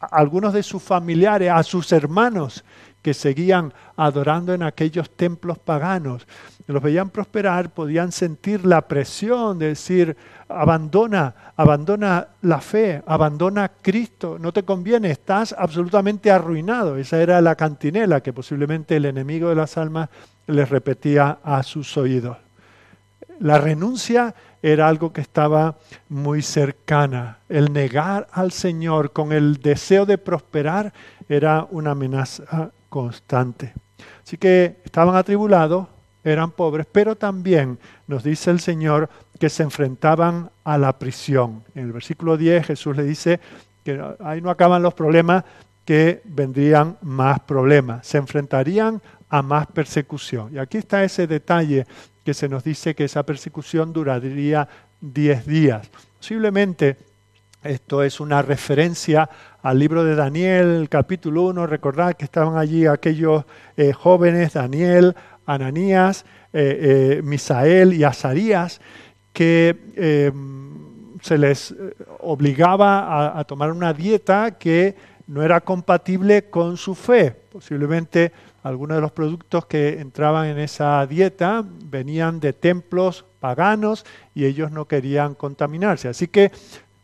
[0.00, 2.64] a algunos de sus familiares, a sus hermanos
[3.02, 6.26] que seguían adorando en aquellos templos paganos,
[6.66, 10.16] los veían prosperar, podían sentir la presión de decir,
[10.48, 16.96] abandona, abandona la fe, abandona Cristo, no te conviene, estás absolutamente arruinado.
[16.96, 20.08] Esa era la cantinela que posiblemente el enemigo de las almas
[20.48, 22.36] les repetía a sus oídos.
[23.38, 25.76] La renuncia era algo que estaba
[26.08, 27.38] muy cercana.
[27.48, 30.92] El negar al Señor con el deseo de prosperar
[31.28, 33.74] era una amenaza constante.
[34.22, 35.88] Así que estaban atribulados,
[36.24, 41.62] eran pobres, pero también nos dice el Señor que se enfrentaban a la prisión.
[41.74, 43.40] En el versículo 10 Jesús le dice
[43.84, 45.44] que ahí no acaban los problemas,
[45.84, 48.06] que vendrían más problemas.
[48.06, 50.52] Se enfrentarían a más persecución.
[50.52, 51.86] Y aquí está ese detalle
[52.26, 54.68] que se nos dice que esa persecución duraría
[55.00, 55.88] 10 días.
[56.18, 56.96] Posiblemente
[57.62, 59.30] esto es una referencia
[59.62, 61.68] al libro de Daniel, capítulo 1.
[61.68, 63.44] Recordad que estaban allí aquellos
[63.76, 65.14] eh, jóvenes, Daniel,
[65.46, 68.80] Ananías, eh, eh, Misael y Azarías,
[69.32, 70.32] que
[71.22, 71.74] se les
[72.18, 74.96] obligaba a tomar una dieta que
[75.28, 77.36] no era compatible con su fe.
[77.52, 78.32] Posiblemente
[78.66, 84.72] algunos de los productos que entraban en esa dieta venían de templos paganos y ellos
[84.72, 86.08] no querían contaminarse.
[86.08, 86.50] Así que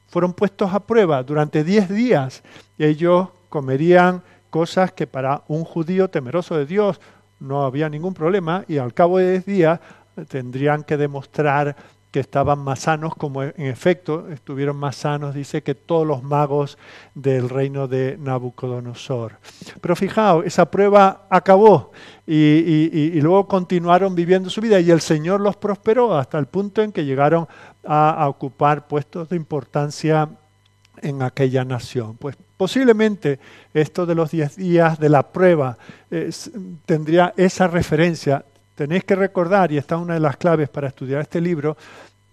[0.09, 2.43] fueron puestos a prueba durante 10 días.
[2.79, 7.01] Ellos comerían cosas que para un judío temeroso de Dios
[7.39, 9.81] no había ningún problema y al cabo de 10 días
[10.29, 11.77] tendrían que demostrar
[12.13, 16.77] que estaban más sanos, como en efecto estuvieron más sanos, dice que todos los magos
[17.15, 19.39] del reino de Nabucodonosor.
[19.81, 21.91] Pero fijaos, esa prueba acabó
[22.27, 26.93] y, luego continuaron viviendo su vida y el Señor los prosperó hasta el punto en
[26.93, 27.49] que llegaron
[27.83, 30.29] a, ocupar puestos de importancia
[31.01, 32.19] en aquella nación.
[32.19, 33.41] Pues posiblemente
[33.73, 35.79] esto de los diez días de la prueba
[36.85, 38.45] tendría esa referencia.
[38.75, 41.77] Tenéis que recordar, y esta es una de las claves para estudiar este libro,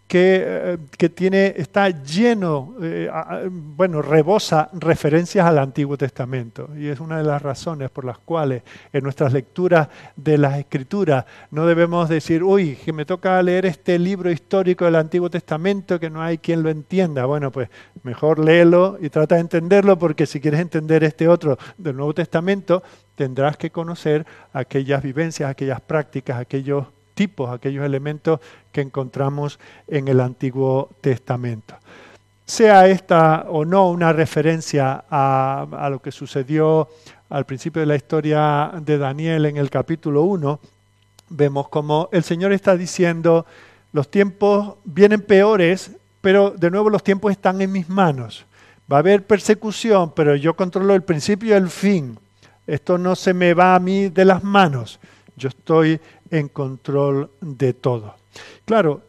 [0.10, 3.08] que, que, tiene, está lleno, eh,
[3.52, 6.72] bueno, rebosa referencias al Antiguo Testamento.
[6.76, 11.26] Y es una de las razones por las cuales en nuestras lecturas de las Escrituras
[11.52, 16.10] no debemos decir, uy, que me toca leer este libro histórico del Antiguo Testamento que
[16.10, 17.26] no hay quien lo entienda.
[17.26, 17.70] Bueno, pues
[18.02, 22.82] mejor léelo y trata de entenderlo porque si quieres entender este otro del Nuevo Testamento,
[23.14, 26.88] tendrás que conocer aquellas vivencias, aquellas prácticas, aquellos
[27.20, 28.40] tipos, aquellos elementos
[28.72, 31.76] que encontramos en el Antiguo Testamento.
[32.46, 36.88] Sea esta o no una referencia a, lo que sucedió
[37.30, 40.62] al principio de la historia de Daniel en el capítulo 1,
[41.28, 43.46] vemos como el Señor está diciendo,
[43.92, 48.46] los tiempos vienen peores, pero de nuevo los tiempos están en mis manos.
[48.90, 52.18] Va a haber persecución, pero yo controlo el principio y el fin.
[52.66, 55.02] Esto no se me va a mí de las manos.
[55.36, 56.00] Yo estoy
[56.32, 58.16] en control de todo.
[58.66, 59.02] Claro,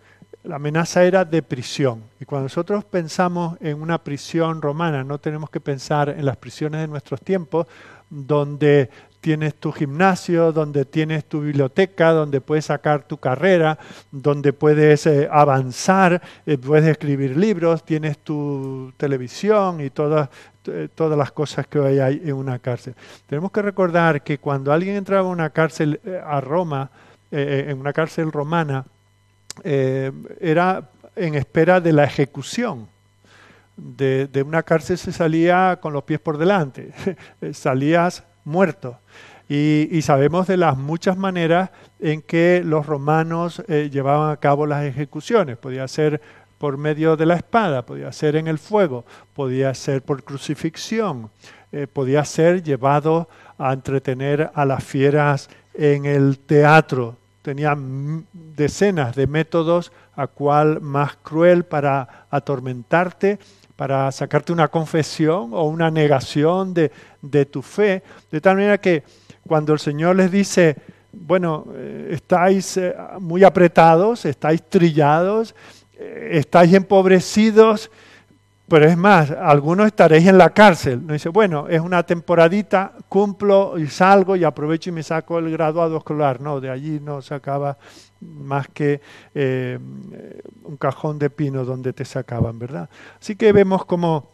[0.43, 2.03] la amenaza era de prisión.
[2.19, 6.81] Y cuando nosotros pensamos en una prisión romana, no tenemos que pensar en las prisiones
[6.81, 7.67] de nuestros tiempos,
[8.09, 13.79] donde tienes tu gimnasio, donde tienes tu biblioteca, donde puedes sacar tu carrera,
[14.11, 20.31] donde puedes eh, avanzar, eh, puedes escribir libros, tienes tu televisión y todas,
[20.67, 22.95] eh, todas las cosas que hoy hay en una cárcel.
[23.27, 26.91] Tenemos que recordar que cuando alguien entraba a una cárcel a Roma,
[27.33, 28.85] eh, en una cárcel romana,
[29.63, 32.89] eh, era en espera de la ejecución.
[33.77, 36.93] De, una cárcel se salía con los pies por delante,
[37.53, 38.99] salías muerto.
[39.49, 44.85] Y, sabemos de las muchas maneras en que los romanos eh, llevaban a cabo las
[44.85, 45.57] ejecuciones.
[45.57, 46.21] Podía ser
[46.59, 51.31] por medio de la espada, podía ser en el fuego, podía ser por crucifixión,
[51.93, 57.77] podía ser llevado a entretener a las fieras en el teatro, tenía
[58.33, 63.39] decenas de métodos a cual más cruel para atormentarte,
[63.77, 66.91] para sacarte una confesión o una negación de,
[67.47, 69.03] tu fe, de tal manera que
[69.47, 70.77] cuando el Señor les dice,
[71.13, 75.55] bueno, eh, estáis eh, muy apretados, estáis trillados,
[75.99, 77.91] eh, estáis empobrecidos,
[78.71, 81.05] pero es más, algunos estaréis en la cárcel.
[81.05, 85.51] No dice, bueno, es una temporadita, cumplo y salgo y aprovecho y me saco el
[85.51, 86.41] graduado escolar.
[86.41, 87.77] No, de allí no sacaba
[88.21, 89.01] más que
[89.35, 89.77] eh,
[90.63, 92.89] un cajón de pino donde te sacaban, ¿verdad?
[93.21, 94.31] Así que vemos cómo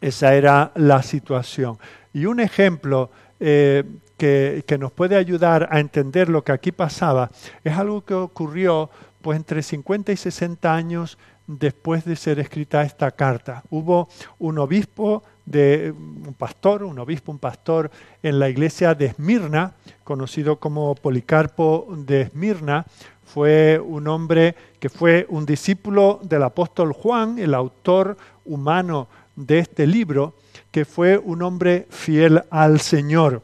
[0.00, 1.78] esa era la situación.
[2.12, 3.84] Y un ejemplo eh,
[4.16, 7.30] que, que, nos puede ayudar a entender lo que aquí pasaba
[7.62, 8.90] es algo que ocurrió
[9.22, 11.16] pues entre 50 y 60 años
[11.48, 13.64] después de ser escrita esta carta.
[13.70, 14.08] Hubo
[14.38, 17.90] un obispo, de, un pastor, un obispo, un pastor
[18.22, 19.72] en la iglesia de Esmirna,
[20.04, 22.86] conocido como Policarpo de Esmirna,
[23.24, 29.86] fue un hombre que fue un discípulo del apóstol Juan, el autor humano de este
[29.86, 30.34] libro,
[30.70, 33.42] que fue un hombre fiel al Señor.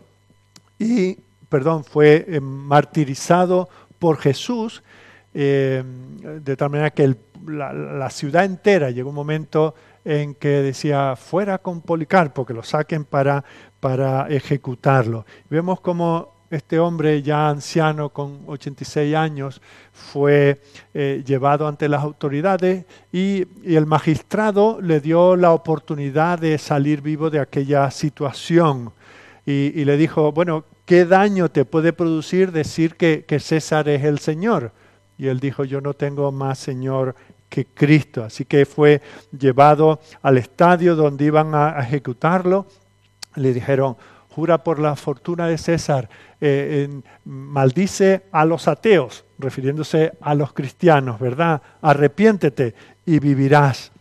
[0.78, 4.82] Y, perdón, fue eh, martirizado por Jesús,
[5.34, 7.14] eh, de tal manera que
[7.46, 13.04] la, ciudad entera llegó un momento en que decía, fuera con Policarpo, que lo saquen
[13.04, 13.44] para,
[13.80, 15.26] para ejecutarlo.
[15.50, 19.60] Vemos como este hombre ya anciano con 86 años
[19.92, 20.60] fue
[20.92, 27.30] eh, llevado ante las autoridades y, el magistrado le dio la oportunidad de salir vivo
[27.30, 28.92] de aquella situación
[29.46, 34.18] y, le dijo, bueno, ¿qué daño te puede producir decir que, que César es el
[34.18, 34.72] Señor?
[35.18, 37.14] Y él dijo, yo no tengo más Señor
[37.48, 38.24] que Cristo.
[38.24, 39.00] Así que fue
[39.38, 42.66] llevado al estadio donde iban a ejecutarlo.
[43.36, 43.96] Le dijeron,
[44.34, 46.08] jura por la fortuna de César,
[46.40, 46.88] eh,
[47.24, 51.62] maldice a los ateos, refiriéndose a los cristianos, ¿verdad?
[51.80, 52.74] Arrepiéntete
[53.06, 53.92] y vivirás.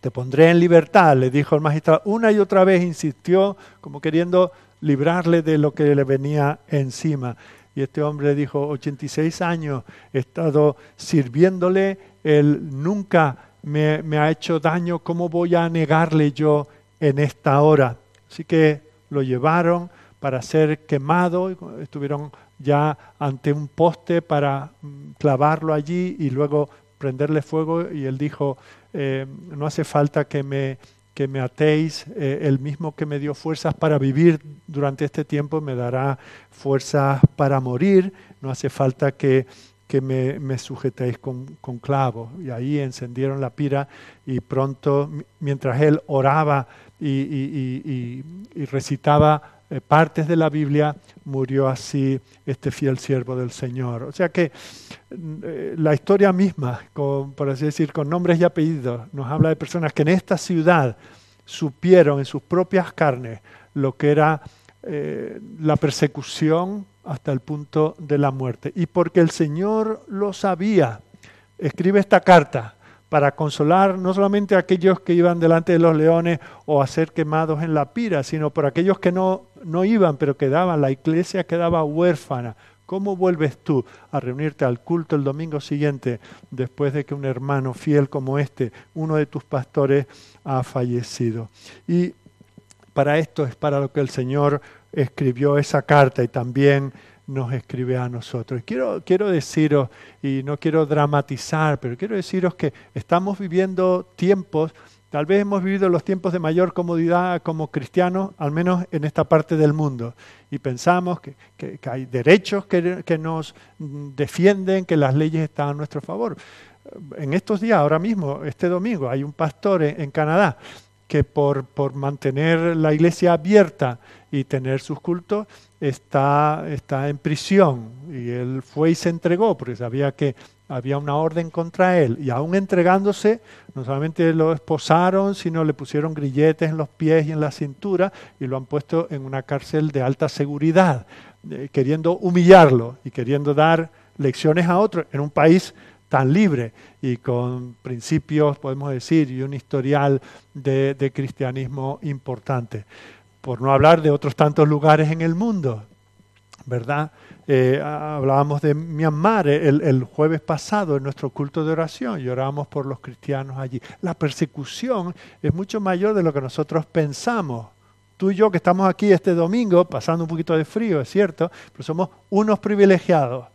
[0.00, 2.02] Te pondré en libertad, le dijo el magistrado.
[2.04, 4.52] Una y otra vez insistió, como queriendo
[4.82, 7.36] librarle de lo que le venía encima.
[7.74, 9.82] Y este hombre dijo, 86 años
[10.12, 16.68] he estado sirviéndole, él nunca me, ha hecho daño, ¿cómo voy a negarle yo
[17.00, 17.96] en esta hora?
[18.30, 25.74] Así que lo llevaron para ser quemado, estuvieron ya ante un poste para mm, clavarlo
[25.74, 28.56] allí y luego prenderle fuego y él dijo,
[28.92, 30.78] eh, no hace falta que me
[31.14, 35.60] que me atéis, eh, el mismo que me dio fuerzas para vivir durante este tiempo
[35.60, 36.18] me dará
[36.50, 39.46] fuerzas para morir, no hace falta que,
[39.86, 42.30] que me, sujetéis con, clavos.
[42.42, 43.88] Y ahí encendieron la pira
[44.26, 46.66] y pronto, mientras él oraba
[47.00, 48.22] y,
[48.70, 54.04] recitaba eh, partes de la Biblia, murió así este fiel siervo del Señor.
[54.04, 54.52] O sea que
[55.10, 59.56] mm, eh, la historia misma, por así decir, con nombres y apellidos, nos habla de
[59.56, 60.96] personas que en esta ciudad
[61.44, 63.40] supieron en sus propias carnes
[63.74, 64.40] lo que era
[64.82, 68.72] eh, la persecución hasta el punto de la muerte.
[68.74, 71.00] Y porque el Señor lo sabía,
[71.58, 72.76] escribe esta carta
[73.08, 77.12] para consolar no solamente a aquellos que iban delante de los leones o a ser
[77.12, 81.44] quemados en la pira, sino por aquellos que no, no iban, pero quedaban, la iglesia
[81.44, 82.56] quedaba huérfana.
[82.86, 87.72] ¿Cómo vuelves tú a reunirte al culto el domingo siguiente después de que un hermano
[87.72, 90.06] fiel como este, uno de tus pastores,
[90.44, 91.48] ha fallecido?
[91.88, 92.12] Y
[92.92, 94.60] para esto es para lo que el Señor
[94.92, 96.92] escribió esa carta y también
[97.26, 98.62] nos escribe a nosotros.
[98.64, 99.88] Quiero, quiero deciros,
[100.22, 104.74] y no quiero dramatizar, pero quiero deciros que estamos viviendo tiempos,
[105.14, 109.22] tal vez hemos vivido los tiempos de mayor comodidad como cristianos, al menos en esta
[109.22, 110.16] parte del mundo,
[110.50, 111.36] y pensamos que,
[111.88, 116.36] hay derechos que, que nos defienden, que las leyes están a nuestro favor.
[117.16, 120.58] En estos días, ahora mismo, este domingo, hay un pastor en Canadá
[121.06, 124.00] que por, por mantener la iglesia abierta
[124.32, 125.46] y tener sus cultos,
[125.80, 127.90] está, está en prisión.
[128.10, 130.34] Y él fue y se entregó, porque sabía que
[130.68, 132.18] había una orden contra él.
[132.20, 133.40] Y aún entregándose,
[133.74, 138.12] no solamente lo esposaron, sino le pusieron grilletes en los pies y en la cintura
[138.40, 141.06] y lo han puesto en una cárcel de alta seguridad,
[141.50, 145.74] eh, queriendo humillarlo y queriendo dar lecciones a otros en un país
[146.08, 146.72] tan libre
[147.02, 150.22] y con principios, podemos decir, y un historial
[150.54, 152.84] de, cristianismo importante.
[153.40, 155.82] Por no hablar de otros tantos lugares en el mundo,
[156.66, 157.10] ¿verdad?
[157.46, 162.86] Eh, hablábamos de Myanmar el, el, jueves pasado en nuestro culto de oración y por
[162.86, 163.80] los cristianos allí.
[164.00, 167.68] La persecución es mucho mayor de lo que nosotros pensamos.
[168.16, 171.50] Tú y yo que estamos aquí este domingo, pasando un poquito de frío, es cierto,
[171.72, 173.46] pero somos unos privilegiados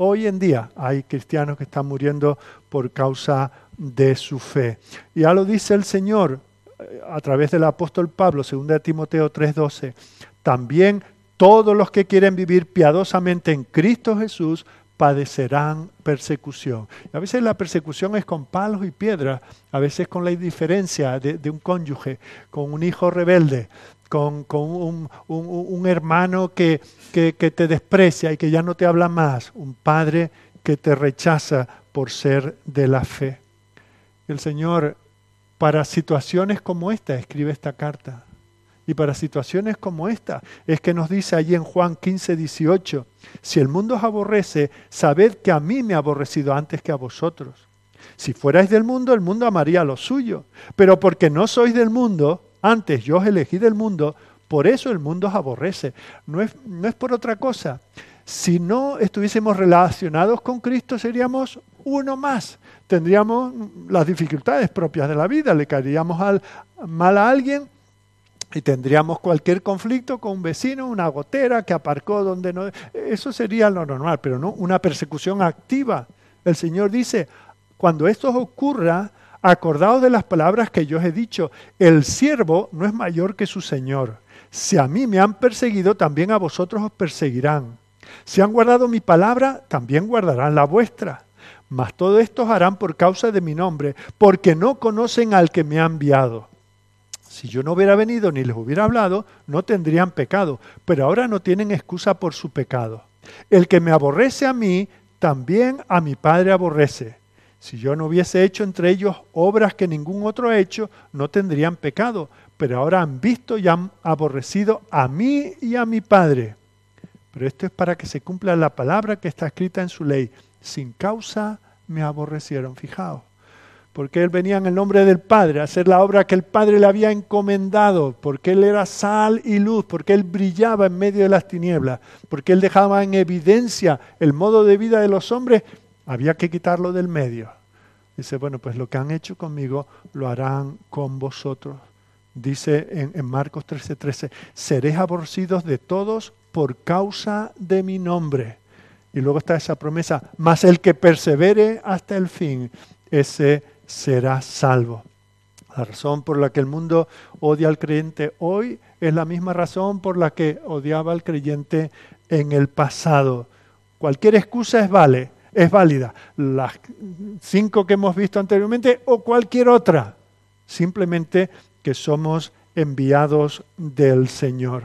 [0.00, 4.78] Hoy en día hay cristianos que están muriendo por causa de su fe.
[5.12, 6.38] Ya lo dice el Señor
[6.78, 9.94] eh, a través del apóstol Pablo, 2 Timoteo 3:12.
[10.40, 11.02] También
[11.38, 14.66] todos los que quieren vivir piadosamente en Cristo Jesús
[14.98, 16.88] padecerán persecución.
[17.12, 21.48] a veces la persecución es con palos y piedras, a veces con la indiferencia de,
[21.48, 22.18] un cónyuge,
[22.50, 23.68] con un hijo rebelde,
[24.08, 26.80] con, un, hermano que,
[27.12, 30.32] que, te desprecia y que ya no te habla más, un padre
[30.64, 33.38] que te rechaza por ser de la fe.
[34.26, 34.96] El Señor,
[35.58, 38.24] para situaciones como esta, escribe esta carta.
[38.88, 43.06] Y para situaciones como esta, es que nos dice allí en Juan 15, 18,
[43.42, 46.94] si el mundo os aborrece, sabed que a mí me ha aborrecido antes que a
[46.96, 47.68] vosotros.
[48.16, 50.46] Si fuerais del mundo, el mundo amaría lo suyo.
[50.74, 54.16] Pero porque no sois del mundo, antes yo os elegí del mundo,
[54.48, 55.92] por eso el mundo os aborrece.
[56.24, 57.82] No es, no es por otra cosa.
[58.24, 62.58] Si no estuviésemos relacionados con Cristo, seríamos uno más.
[62.86, 63.52] Tendríamos
[63.90, 66.40] las dificultades propias de la vida, le caeríamos al,
[66.86, 67.68] mal a alguien
[68.54, 72.70] y tendríamos cualquier conflicto con un vecino, una gotera que aparcó donde no...
[72.94, 76.06] Eso sería lo normal, pero no una persecución activa.
[76.44, 77.28] El Señor dice,
[77.76, 82.86] cuando esto ocurra, acordaos de las palabras que yo os he dicho, el siervo no
[82.86, 84.18] es mayor que su Señor.
[84.50, 87.78] Si a mí me han perseguido, también a vosotros os perseguirán.
[88.24, 91.24] Si han guardado mi palabra, también guardarán la vuestra.
[91.68, 95.78] Mas todo esto harán por causa de mi nombre, porque no conocen al que me
[95.78, 96.47] ha enviado.
[97.38, 101.40] Si yo no hubiera venido ni les hubiera hablado, no tendrían pecado, pero ahora no
[101.40, 103.04] tienen excusa por su pecado.
[103.48, 104.88] El que me aborrece a mí,
[105.20, 107.16] también a mi Padre aborrece.
[107.60, 111.76] Si yo no hubiese hecho entre ellos obras que ningún otro ha hecho, no tendrían
[111.76, 116.56] pecado, pero ahora han visto y han aborrecido a mí y a mi Padre.
[117.30, 120.32] Pero esto es para que se cumpla la palabra que está escrita en su ley.
[120.60, 122.74] Sin causa me aborrecieron.
[122.74, 123.27] Fijaos
[123.98, 126.78] porque él venía en el nombre del Padre a hacer la obra que el Padre
[126.78, 131.28] le había encomendado, porque él era sal y luz, porque él brillaba en medio de
[131.28, 135.64] las tinieblas, porque él dejaba en evidencia el modo de vida de los hombres,
[136.06, 137.50] había que quitarlo del medio.
[138.16, 141.74] Dice, bueno, pues lo que han hecho conmigo lo harán con vosotros.
[142.34, 148.58] Dice en, Marcos 13:13, 13, seréis aborrecidos de todos por causa de mi nombre.
[149.12, 152.70] Y luego está esa promesa, mas el que persevere hasta el fin,
[153.10, 155.02] ese será salvo.
[155.76, 157.08] La razón por la que el mundo
[157.40, 161.90] odia al creyente hoy es la misma razón por la que odiaba al creyente
[162.28, 163.46] en el pasado.
[163.98, 165.30] Cualquier excusa es vale.
[165.52, 166.14] es válida.
[166.36, 166.78] Las
[167.40, 170.14] cinco que hemos visto anteriormente o cualquier otra.
[170.66, 171.50] Simplemente
[171.82, 174.84] que somos enviados del Señor.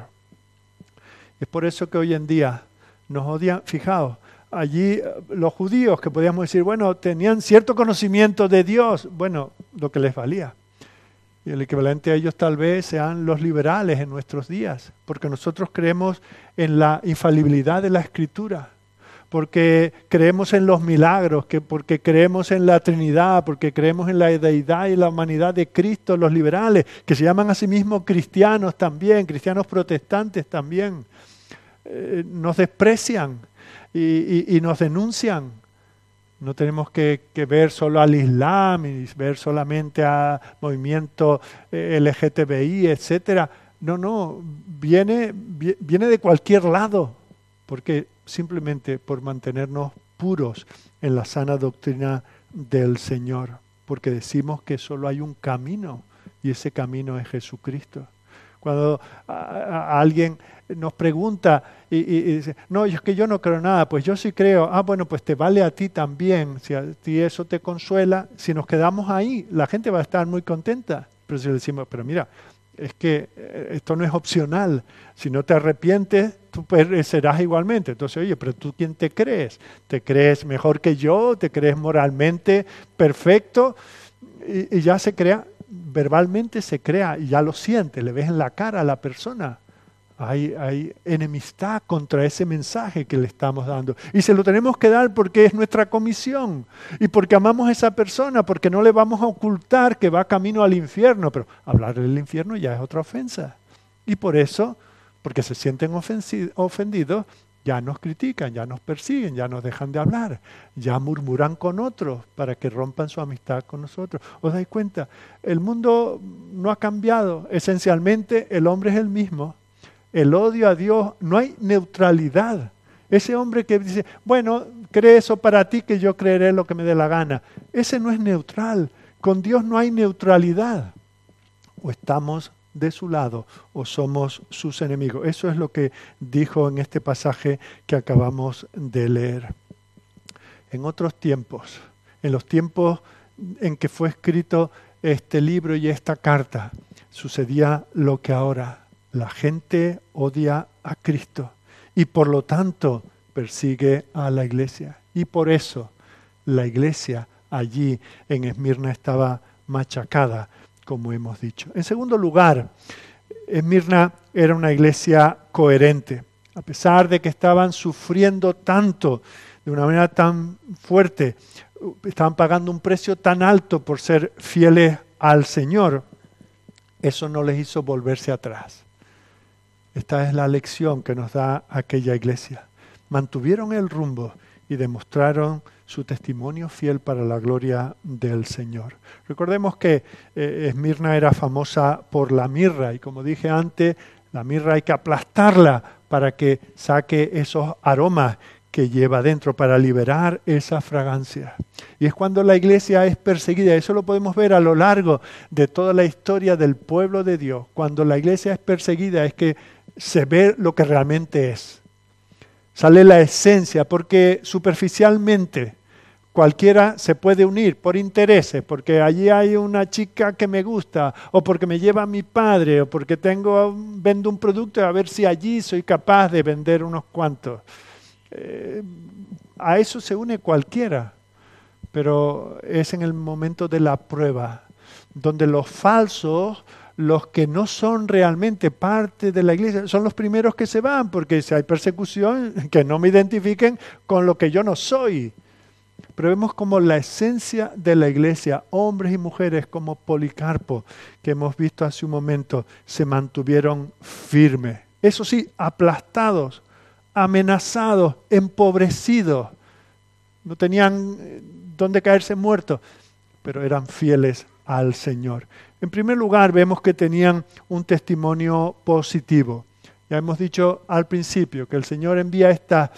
[1.39, 2.63] Es por eso que hoy en día
[3.09, 3.61] nos odian.
[3.65, 4.17] Fijaos,
[4.53, 9.91] allí eh, los judíos que podíamos decir, bueno, tenían cierto conocimiento de Dios, bueno, lo
[9.91, 10.53] que les valía.
[11.45, 15.69] Y el equivalente a ellos tal vez sean los liberales en nuestros días, porque nosotros
[15.73, 16.21] creemos
[16.55, 18.69] en la infalibilidad de la escritura,
[19.27, 24.27] porque creemos en los milagros, que porque creemos en la Trinidad, porque creemos en la
[24.27, 28.77] deidad y la humanidad de Cristo, los liberales, que se llaman a sí mismos cristianos
[28.77, 31.03] también, cristianos protestantes también,
[31.83, 33.39] eh, nos desprecian
[33.93, 35.51] y, nos denuncian.
[36.39, 41.39] No tenemos que, ver solo al Islam y ver solamente al movimiento
[41.71, 43.49] eh, LGTBI, etcétera.
[43.81, 44.41] No, no,
[44.79, 47.15] viene, viene de cualquier lado,
[47.65, 50.65] porque simplemente por mantenernos puros
[51.01, 53.49] en la sana doctrina del Señor,
[53.85, 56.03] porque decimos que solo hay un camino
[56.41, 58.07] y ese camino es Jesucristo.
[58.63, 60.37] Cuando alguien
[60.69, 64.69] nos pregunta y, dice, no, es que yo no creo nada, pues yo sí creo,
[64.71, 68.53] ah, bueno, pues te vale a ti también, si a ti eso te consuela, si
[68.53, 72.05] nos quedamos ahí, la gente va a estar muy contenta, pero si le decimos, pero
[72.05, 72.29] mira,
[72.77, 74.83] es que eh, esto no es opcional,
[75.13, 76.65] si no te arrepientes, tú
[77.03, 77.91] serás igualmente.
[77.91, 79.59] Entonces, oye, pero tú quién te crees?
[79.87, 81.35] ¿Te crees mejor que yo?
[81.37, 82.65] ¿Te crees moralmente
[82.97, 83.75] perfecto?
[84.47, 85.45] Y ya se crea,
[85.75, 89.59] verbalmente se crea, y ya lo siente, le ves en la cara a la persona
[90.17, 93.95] hay, enemistad contra ese mensaje que le estamos dando.
[94.13, 96.65] Y se lo tenemos que dar porque es nuestra comisión
[96.99, 100.63] y porque amamos a esa persona, porque no le vamos a ocultar que va camino
[100.63, 101.31] al infierno.
[101.31, 103.57] Pero hablar del infierno ya es otra ofensa.
[104.05, 104.77] Y por eso,
[105.21, 107.25] porque se sienten ofendidos,
[107.65, 110.41] ya nos critican, ya nos persiguen, ya nos dejan de hablar,
[110.75, 114.21] ya murmuran con otros para que rompan su amistad con nosotros.
[114.41, 115.07] ¿Os dais cuenta?
[115.41, 116.21] El mundo
[116.53, 117.47] no ha cambiado.
[117.51, 119.55] Esencialmente el hombre es el mismo
[120.13, 122.71] el odio a Dios, no hay neutralidad.
[123.09, 126.83] Ese hombre que dice, bueno, cree eso para ti, que yo creeré lo que me
[126.83, 127.41] dé la gana.
[127.73, 128.89] Ese no es neutral.
[129.19, 130.93] Con Dios no hay neutralidad.
[131.81, 135.27] O estamos de su lado o somos sus enemigos.
[135.27, 139.53] Eso es lo que dijo en este pasaje que acabamos de leer.
[140.71, 141.79] En otros tiempos,
[142.21, 143.01] en los tiempos
[143.61, 144.71] en que fue escrito
[145.01, 146.71] este libro y esta carta,
[147.09, 151.51] sucedía lo que ahora la gente odia a Cristo
[151.95, 153.03] y por lo tanto
[153.33, 154.99] persigue a la iglesia.
[155.13, 155.91] Y por eso
[156.45, 157.99] la iglesia allí
[158.29, 160.49] en Esmirna estaba machacada,
[160.93, 161.71] como hemos dicho.
[161.73, 162.69] En segundo lugar,
[163.47, 166.23] Esmirna era una iglesia coherente.
[166.53, 169.23] A pesar de que estaban sufriendo tanto,
[169.65, 171.35] de una manera tan fuerte,
[172.03, 176.03] estaban pagando un precio tan alto por ser fieles al Señor,
[177.01, 178.83] eso no les hizo volverse atrás.
[179.95, 182.67] Esta es la lección que nos da aquella iglesia.
[183.09, 184.31] Mantuvieron el rumbo
[184.69, 188.95] y demostraron su testimonio fiel para la gloria del Señor.
[189.27, 190.03] Recordemos que
[190.35, 193.95] eh, Esmirna era famosa por la mirra y como dije antes,
[194.31, 198.37] la mirra hay que aplastarla para que saque esos aromas
[198.71, 201.55] que lleva dentro para liberar esa fragancia.
[201.99, 205.21] Y es cuando la iglesia es perseguida, eso lo podemos ver a lo largo
[205.51, 207.67] de toda la historia del pueblo de Dios.
[207.75, 209.55] Cuando la iglesia es perseguida es que
[209.95, 211.82] se ve lo que realmente es.
[212.73, 215.75] Sale la esencia, porque superficialmente
[216.31, 221.43] cualquiera se puede unir por intereses, porque allí hay una chica que me gusta, o
[221.43, 225.25] porque me lleva a mi padre, o porque tengo, vendo un producto a ver si
[225.25, 227.61] allí soy capaz de vender unos cuantos.
[228.31, 228.81] Eh,
[229.59, 231.13] a eso se une cualquiera,
[231.91, 234.63] pero es en el momento de la prueba,
[235.13, 236.65] donde los falsos
[236.95, 241.09] los que no son realmente parte de la iglesia son los primeros que se van,
[241.09, 245.33] porque si hay persecución, que no me identifiquen con lo que yo no soy.
[246.15, 250.85] Pero vemos como la esencia de la iglesia, hombres y mujeres como Policarpo,
[251.21, 254.79] que hemos visto hace un momento, se mantuvieron firmes.
[255.01, 256.61] Eso sí, aplastados,
[257.13, 259.49] amenazados, empobrecidos.
[260.43, 261.41] No tenían eh,
[261.77, 262.79] dónde caerse muertos,
[263.41, 265.47] pero eran fieles al Señor.
[265.83, 269.65] En primer lugar, vemos que tenían un testimonio positivo.
[270.09, 272.93] Ya hemos dicho al principio que el Señor envía esta,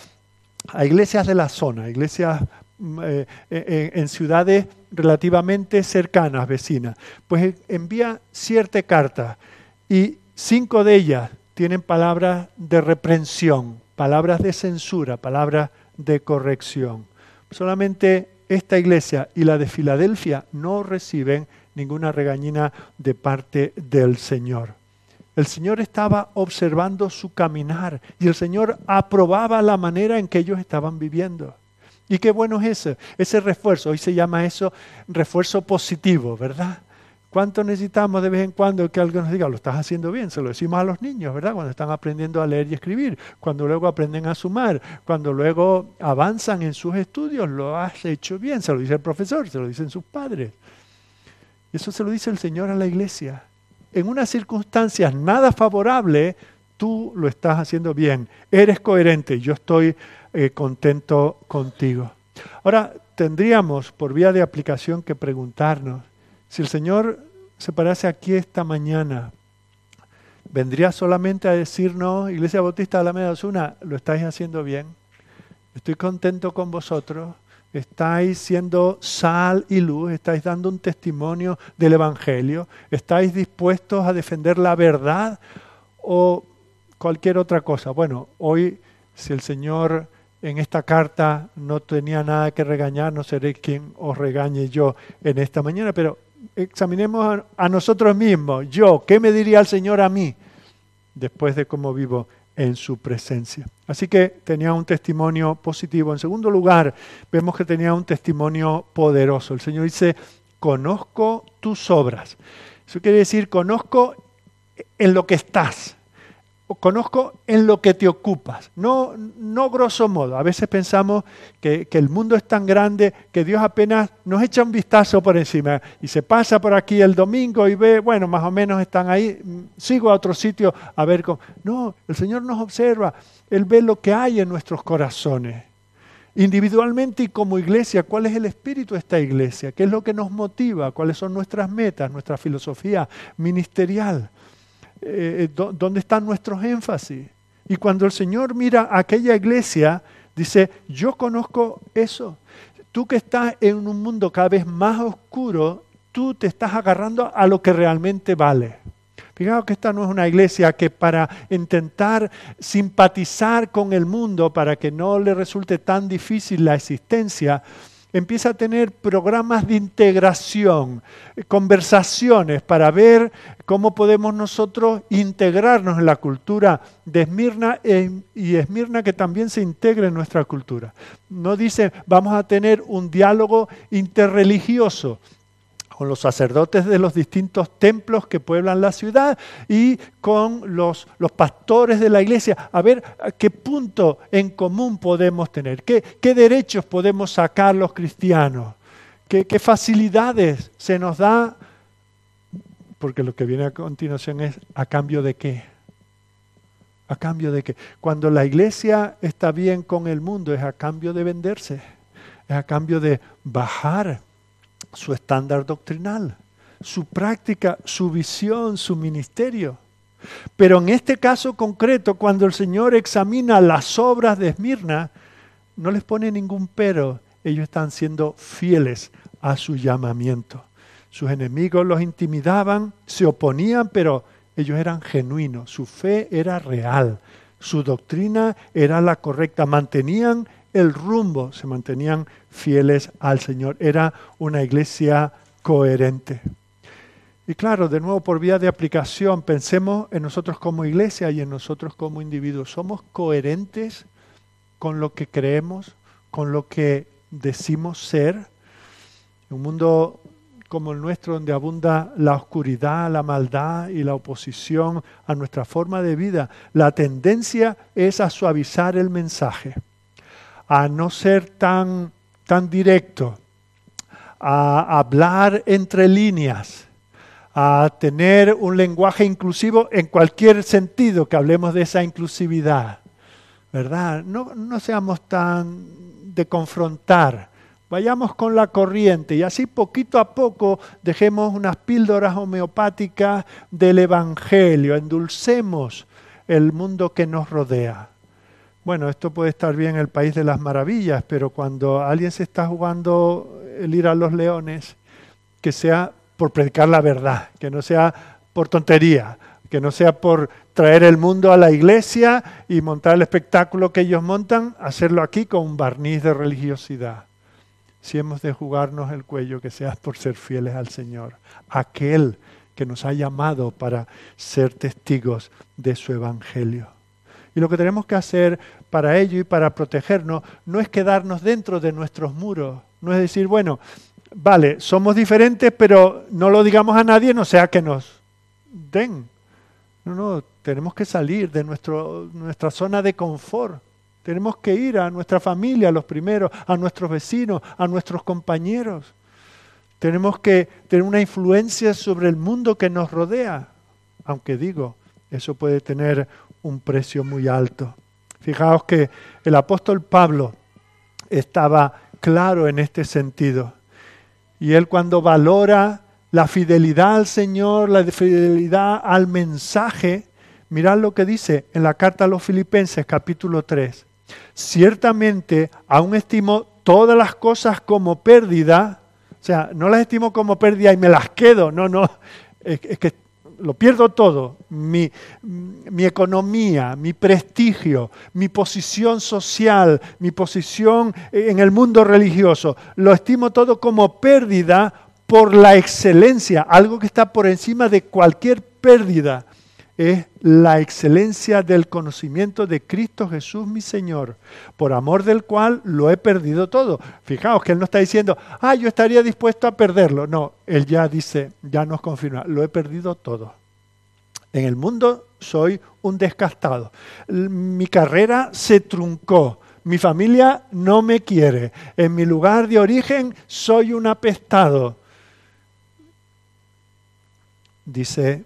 [0.67, 2.43] a iglesias de la zona, iglesias
[2.77, 6.95] mm, eh, eh, en ciudades relativamente cercanas, vecinas.
[7.27, 9.37] Pues envía siete cartas
[9.89, 17.07] y cinco de ellas tienen palabras de reprensión, palabras de censura, palabras de corrección.
[17.49, 24.73] Solamente esta iglesia y la de Filadelfia no reciben ninguna regañina de parte del Señor.
[25.35, 30.59] El Señor estaba observando su caminar y el Señor aprobaba la manera en que ellos
[30.59, 31.55] estaban viviendo.
[32.07, 33.89] Y qué bueno es ese, ese refuerzo.
[33.89, 34.71] Hoy se llama eso
[35.07, 36.79] refuerzo positivo, ¿verdad?
[37.35, 40.31] ¿Cuánto necesitamos de vez en cuando que alguien nos diga, lo estás haciendo bien?
[40.31, 41.51] Se lo decimos a los niños, ¿verdad?
[41.51, 46.61] Cuando están aprendiendo a leer y escribir, cuando luego aprenden a sumar, cuando luego avanzan
[46.61, 48.61] en sus estudios, lo has hecho bien.
[48.61, 50.53] Se lo dice el profesor, se lo dicen sus padres.
[51.75, 53.43] Eso se lo dice el Señor a la iglesia.
[53.91, 56.35] En unas circunstancias nada favorables,
[56.77, 58.29] tú lo estás haciendo bien.
[58.49, 59.41] Eres coherente.
[59.41, 59.95] Yo estoy
[60.33, 62.11] eh, contento contigo.
[62.63, 66.01] Ahora, tendríamos por vía de aplicación que preguntarnos,
[66.47, 67.19] si el Señor
[67.57, 69.31] se parase aquí esta mañana,
[70.49, 74.87] vendría solamente a decirnos, Iglesia Bautista de la Media Osuna, lo estáis haciendo bien,
[75.73, 77.35] estoy contento con vosotros,
[77.79, 84.57] estáis siendo sal y luz, estáis dando un testimonio del Evangelio, estáis dispuestos a defender
[84.57, 85.39] la verdad
[86.01, 86.43] o
[86.97, 87.91] cualquier otra cosa.
[87.91, 88.79] Bueno, hoy
[89.13, 90.07] si el Señor
[90.41, 95.39] en esta carta no tenía nada que regañar, no seré quien os regañe yo en
[95.39, 96.19] esta mañana, pero
[96.55, 98.69] examinemos a, nosotros mismos.
[98.69, 100.35] Yo, ¿qué me diría el Señor a mí
[101.15, 103.67] después de cómo vivo en su presencia?
[103.87, 106.13] Así que tenía un testimonio positivo.
[106.13, 106.93] En segundo lugar,
[107.31, 109.53] vemos que tenía un testimonio poderoso.
[109.53, 110.15] El Señor dice,
[110.59, 112.37] conozco tus obras.
[112.87, 114.15] Eso quiere decir, conozco
[114.97, 115.94] en lo que estás
[116.73, 120.35] conozco en lo que te ocupas, no, no grosso modo.
[120.35, 121.23] A veces pensamos
[121.61, 125.79] que, el mundo es tan grande que Dios apenas nos echa un vistazo por encima
[126.01, 129.39] y se pasa por aquí el domingo y ve, bueno, más o menos están ahí,
[129.77, 131.39] sigo a otro sitio a ver cómo.
[131.63, 133.13] No, el Señor nos observa,
[133.49, 135.63] Él ve lo que hay en nuestros corazones.
[136.37, 139.71] Individualmente y como iglesia, ¿cuál es el espíritu de esta iglesia?
[139.71, 140.91] ¿Qué es lo que nos motiva?
[140.91, 143.07] ¿Cuáles son nuestras metas, nuestra filosofía
[143.37, 144.29] ministerial?
[145.07, 147.27] Eh, eh, dónde están nuestros énfasis.
[147.67, 150.01] Y cuando el Señor mira a aquella iglesia,
[150.35, 152.39] dice, yo conozco eso.
[152.91, 157.45] Tú que estás en un mundo cada vez más oscuro, tú te estás agarrando a
[157.45, 158.77] lo que realmente vale.
[159.35, 164.75] Fijaos que esta no es una iglesia que para intentar simpatizar con el mundo, para
[164.75, 167.61] que no le resulte tan difícil la existencia,
[168.17, 171.03] empieza a tener programas de integración,
[171.49, 173.29] conversaciones para ver
[173.65, 179.61] cómo podemos nosotros integrarnos en la cultura de Esmirna e, y Esmirna que también se
[179.61, 180.93] integre en nuestra cultura.
[181.27, 185.19] No dice vamos a tener un diálogo interreligioso,
[185.95, 189.39] con los sacerdotes de los distintos templos que pueblan la ciudad
[189.69, 193.01] y con los, los pastores de la iglesia, a ver
[193.37, 198.73] qué punto en común podemos tener, qué, qué derechos podemos sacar los cristianos,
[199.29, 201.55] qué, qué facilidades se nos da,
[202.99, 205.63] porque lo que viene a continuación es a cambio de qué.
[207.07, 207.75] ¿A cambio de qué?
[208.01, 211.81] Cuando la iglesia está bien con el mundo es a cambio de venderse,
[212.49, 214.24] es a cambio de bajar
[214.95, 216.37] su estándar doctrinal,
[216.81, 219.77] su práctica, su visión, su ministerio.
[220.55, 225.11] Pero en este caso concreto, cuando el Señor examina las obras de Esmirna,
[225.75, 230.63] no les pone ningún pero, ellos están siendo fieles a su llamamiento.
[231.09, 234.25] Sus enemigos los intimidaban, se oponían, pero
[234.55, 237.19] ellos eran genuinos, su fe era real,
[237.59, 243.77] su doctrina era la correcta, mantenían el rumbo, se mantenían fieles al Señor.
[243.79, 246.41] Era una iglesia coherente.
[247.47, 251.49] Y claro, de nuevo por vía de aplicación, pensemos en nosotros como iglesia y en
[251.49, 252.73] nosotros como individuos.
[252.73, 254.05] ¿Somos coherentes
[254.77, 255.95] con lo que creemos,
[256.29, 258.35] con lo que decimos ser?
[259.49, 260.19] En un mundo
[260.67, 266.01] como el nuestro, donde abunda la oscuridad, la maldad y la oposición a nuestra forma
[266.01, 269.75] de vida, la tendencia es a suavizar el mensaje
[270.67, 272.11] a no ser tan,
[272.45, 273.37] tan directo,
[274.39, 276.87] a hablar entre líneas,
[277.53, 282.99] a tener un lenguaje inclusivo en cualquier sentido que hablemos de esa inclusividad.
[283.71, 284.23] ¿Verdad?
[284.23, 287.49] No, no seamos tan de confrontar.
[287.89, 294.95] Vayamos con la corriente y así poquito a poco dejemos unas píldoras homeopáticas del Evangelio,
[294.95, 296.07] endulcemos
[296.47, 298.09] el mundo que nos rodea.
[298.85, 302.43] Bueno, esto puede estar bien en el país de las maravillas, pero cuando alguien se
[302.43, 304.95] está jugando el ir a los leones,
[305.59, 308.13] que sea por predicar la verdad, que no sea
[308.53, 309.39] por tontería,
[309.71, 314.01] que no sea por traer el mundo a la iglesia y montar el espectáculo que
[314.01, 317.25] ellos montan, hacerlo aquí con un barniz de religiosidad.
[318.01, 321.37] si hemos de jugarnos el cuello, que sea por ser fieles al Señor,
[321.69, 322.37] aquel
[322.75, 326.94] que nos ha llamado para ser testigos de su Evangelio.
[327.55, 331.79] Y lo que tenemos que hacer para ello y para protegernos no es quedarnos dentro
[331.79, 333.79] de nuestros muros, no es decir, bueno,
[334.35, 338.19] vale, somos diferentes, pero no lo digamos a nadie, no sea que nos
[338.71, 339.27] den.
[340.03, 343.81] No, no, tenemos que salir de nuestro, nuestra zona de confort.
[344.21, 349.13] Tenemos que ir a nuestra familia, a los primeros, a nuestros vecinos, a nuestros compañeros.
[349.99, 353.69] Tenemos que tener una influencia sobre el mundo que nos rodea.
[354.25, 354.95] Aunque digo,
[355.31, 356.27] eso puede tener
[356.65, 357.95] un precio muy alto.
[358.39, 359.09] Fijaos que
[359.43, 360.53] el apóstol Pablo
[361.29, 363.73] estaba claro en este sentido.
[364.59, 366.01] Y él cuando valora
[366.31, 370.27] la fidelidad al Señor, la fidelidad al mensaje,
[370.69, 374.05] mirad lo que dice en la carta a los Filipenses capítulo 3.
[374.55, 379.01] Ciertamente aún estimo todas las cosas como pérdida,
[379.39, 382.09] o sea, no las estimo como pérdida y me las quedo, no, no,
[382.59, 383.13] es, que
[383.59, 391.71] lo pierdo todo, mi, mi, economía, mi prestigio, mi posición social, mi posición en el
[391.71, 394.93] mundo religioso, lo estimo todo como pérdida
[395.27, 399.45] por la excelencia, algo que está por encima de cualquier pérdida
[399.97, 404.35] es la excelencia del conocimiento de Cristo Jesús mi Señor,
[404.75, 406.99] por amor del cual lo he perdido todo.
[407.23, 410.27] Fijaos que Él no está diciendo, ah, yo estaría dispuesto a perderlo.
[410.27, 413.53] No, Él ya dice, ya nos confirma, lo he perdido todo.
[414.51, 416.91] En el mundo soy un descastado.
[417.27, 419.59] Mi carrera se truncó.
[419.83, 421.71] Mi familia no me quiere.
[421.95, 424.97] En mi lugar de origen soy un apestado.
[427.85, 428.45] Dice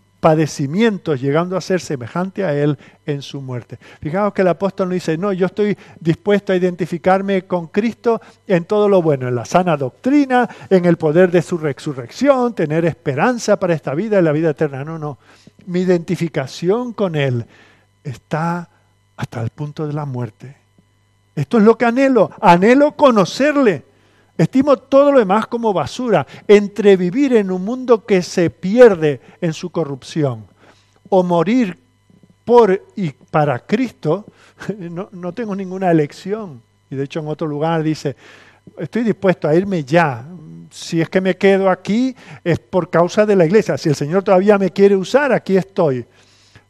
[0.21, 3.79] padecimientos, llegando a ser semejante a Él en su muerte.
[3.99, 8.65] Fijaos que el apóstol no dice, no, yo estoy dispuesto a identificarme con Cristo en
[8.65, 13.59] todo lo bueno, en la sana doctrina, en el poder de su resurrección, tener esperanza
[13.59, 14.85] para esta vida y la vida eterna.
[14.85, 15.17] No, no.
[15.65, 17.43] Mi identificación con Él
[18.03, 18.69] está
[19.17, 20.55] hasta el punto de la muerte.
[21.35, 22.29] Esto es lo que anhelo.
[22.39, 23.90] Anhelo conocerle.
[24.37, 29.53] Estimo todo lo demás como basura, entre vivir en un mundo que se pierde en
[29.53, 30.45] su corrupción
[31.09, 31.77] o morir
[32.45, 34.25] por y para Cristo,
[34.77, 36.61] no, no tengo ninguna elección.
[36.89, 38.15] Y de hecho en otro lugar dice,
[38.77, 40.25] estoy dispuesto a irme ya.
[40.69, 43.77] Si es que me quedo aquí es por causa de la iglesia.
[43.77, 46.05] Si el Señor todavía me quiere usar, aquí estoy.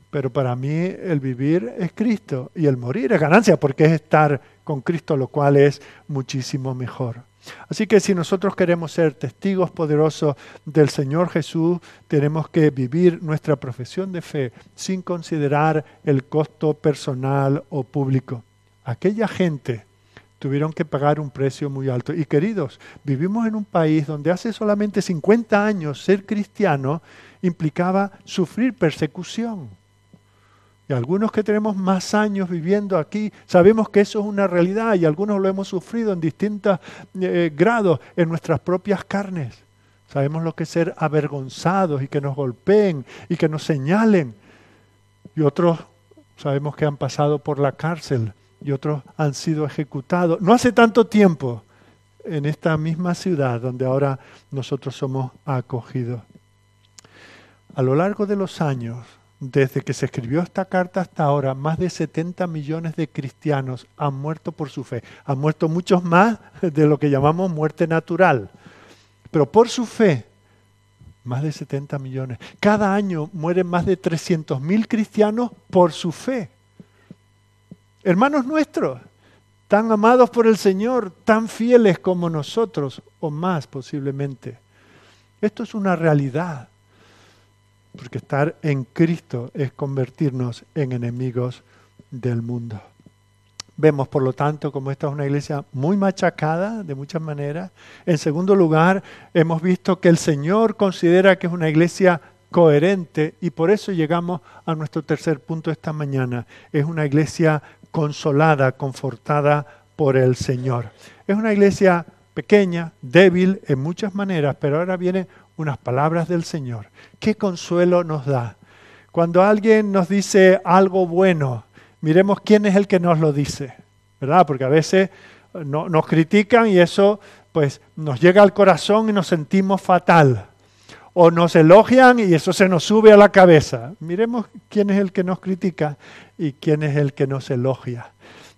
[0.09, 4.41] Pero para mí el vivir es Cristo y el morir es ganancia porque es estar
[4.64, 7.31] con Cristo, lo cual es muchísimo mejor.
[7.68, 10.36] Así que si nosotros queremos ser testigos poderosos
[10.66, 17.64] del Señor Jesús, tenemos que vivir nuestra profesión de fe sin considerar el costo personal
[17.70, 18.44] o público.
[18.84, 19.86] Aquella gente
[20.42, 22.14] tuvieron que pagar un precio muy alto.
[22.14, 27.02] Y queridos, vivimos en un país donde hace solamente 50 años ser cristiano
[27.44, 29.70] implicaba sufrir persecución.
[30.92, 35.06] Y algunos que tenemos más años viviendo aquí, sabemos que eso es una realidad y
[35.06, 36.80] algunos lo hemos sufrido en distintos
[37.18, 39.56] eh, grados en nuestras propias carnes.
[40.12, 44.36] Sabemos lo que es ser avergonzados y que nos golpeen y que nos señalen.
[45.34, 45.80] Y otros
[46.36, 50.42] sabemos que han pasado por la cárcel y otros han sido ejecutados.
[50.42, 51.64] No hace tanto tiempo
[52.26, 54.20] en esta misma ciudad donde ahora
[54.52, 56.22] nosotros somos acogidos.
[57.76, 59.08] A lo largo de los años,
[59.42, 64.14] desde que se escribió esta carta hasta ahora, más de 70 millones de cristianos han
[64.14, 65.04] muerto por su fe.
[65.26, 68.52] Han muerto muchos más de lo que llamamos muerte natural.
[69.32, 70.26] Pero por su fe,
[71.24, 72.38] más de 70 millones.
[72.60, 76.52] Cada año mueren más de 300 mil cristianos por su fe.
[78.04, 79.02] Hermanos nuestros,
[79.68, 84.60] tan amados por el Señor, tan fieles como nosotros, o más posiblemente.
[85.42, 86.68] Esto es una realidad
[87.98, 91.64] porque estar en Cristo es convertirnos en enemigos
[92.10, 92.82] del mundo.
[93.78, 97.72] Vemos, por lo tanto, como esta es una iglesia muy machacada de muchas maneras.
[98.06, 99.02] En segundo lugar,
[99.34, 102.22] hemos visto que el Señor considera que es una iglesia
[102.52, 106.46] coherente y por eso llegamos a nuestro tercer punto esta mañana.
[106.72, 109.66] Es una iglesia consolada, confortada
[109.96, 110.92] por el Señor.
[111.26, 115.28] Es una iglesia pequeña, débil en muchas maneras, pero ahora viene
[115.62, 116.88] unas palabras del Señor.
[117.20, 118.57] ¿Qué consuelo nos da
[119.12, 121.66] Cuando alguien nos dice algo bueno,
[122.01, 123.74] miremos quién es el que nos lo dice,
[124.20, 124.45] ¿verdad?
[124.47, 125.09] Porque a veces
[125.53, 127.20] nos critican y eso
[127.51, 130.47] pues nos llega al corazón y nos sentimos fatal.
[131.14, 133.91] O nos elogian y eso se nos sube a la cabeza.
[133.99, 135.97] Miremos quién es el que nos critica
[136.38, 138.14] y quién es el que nos elogia.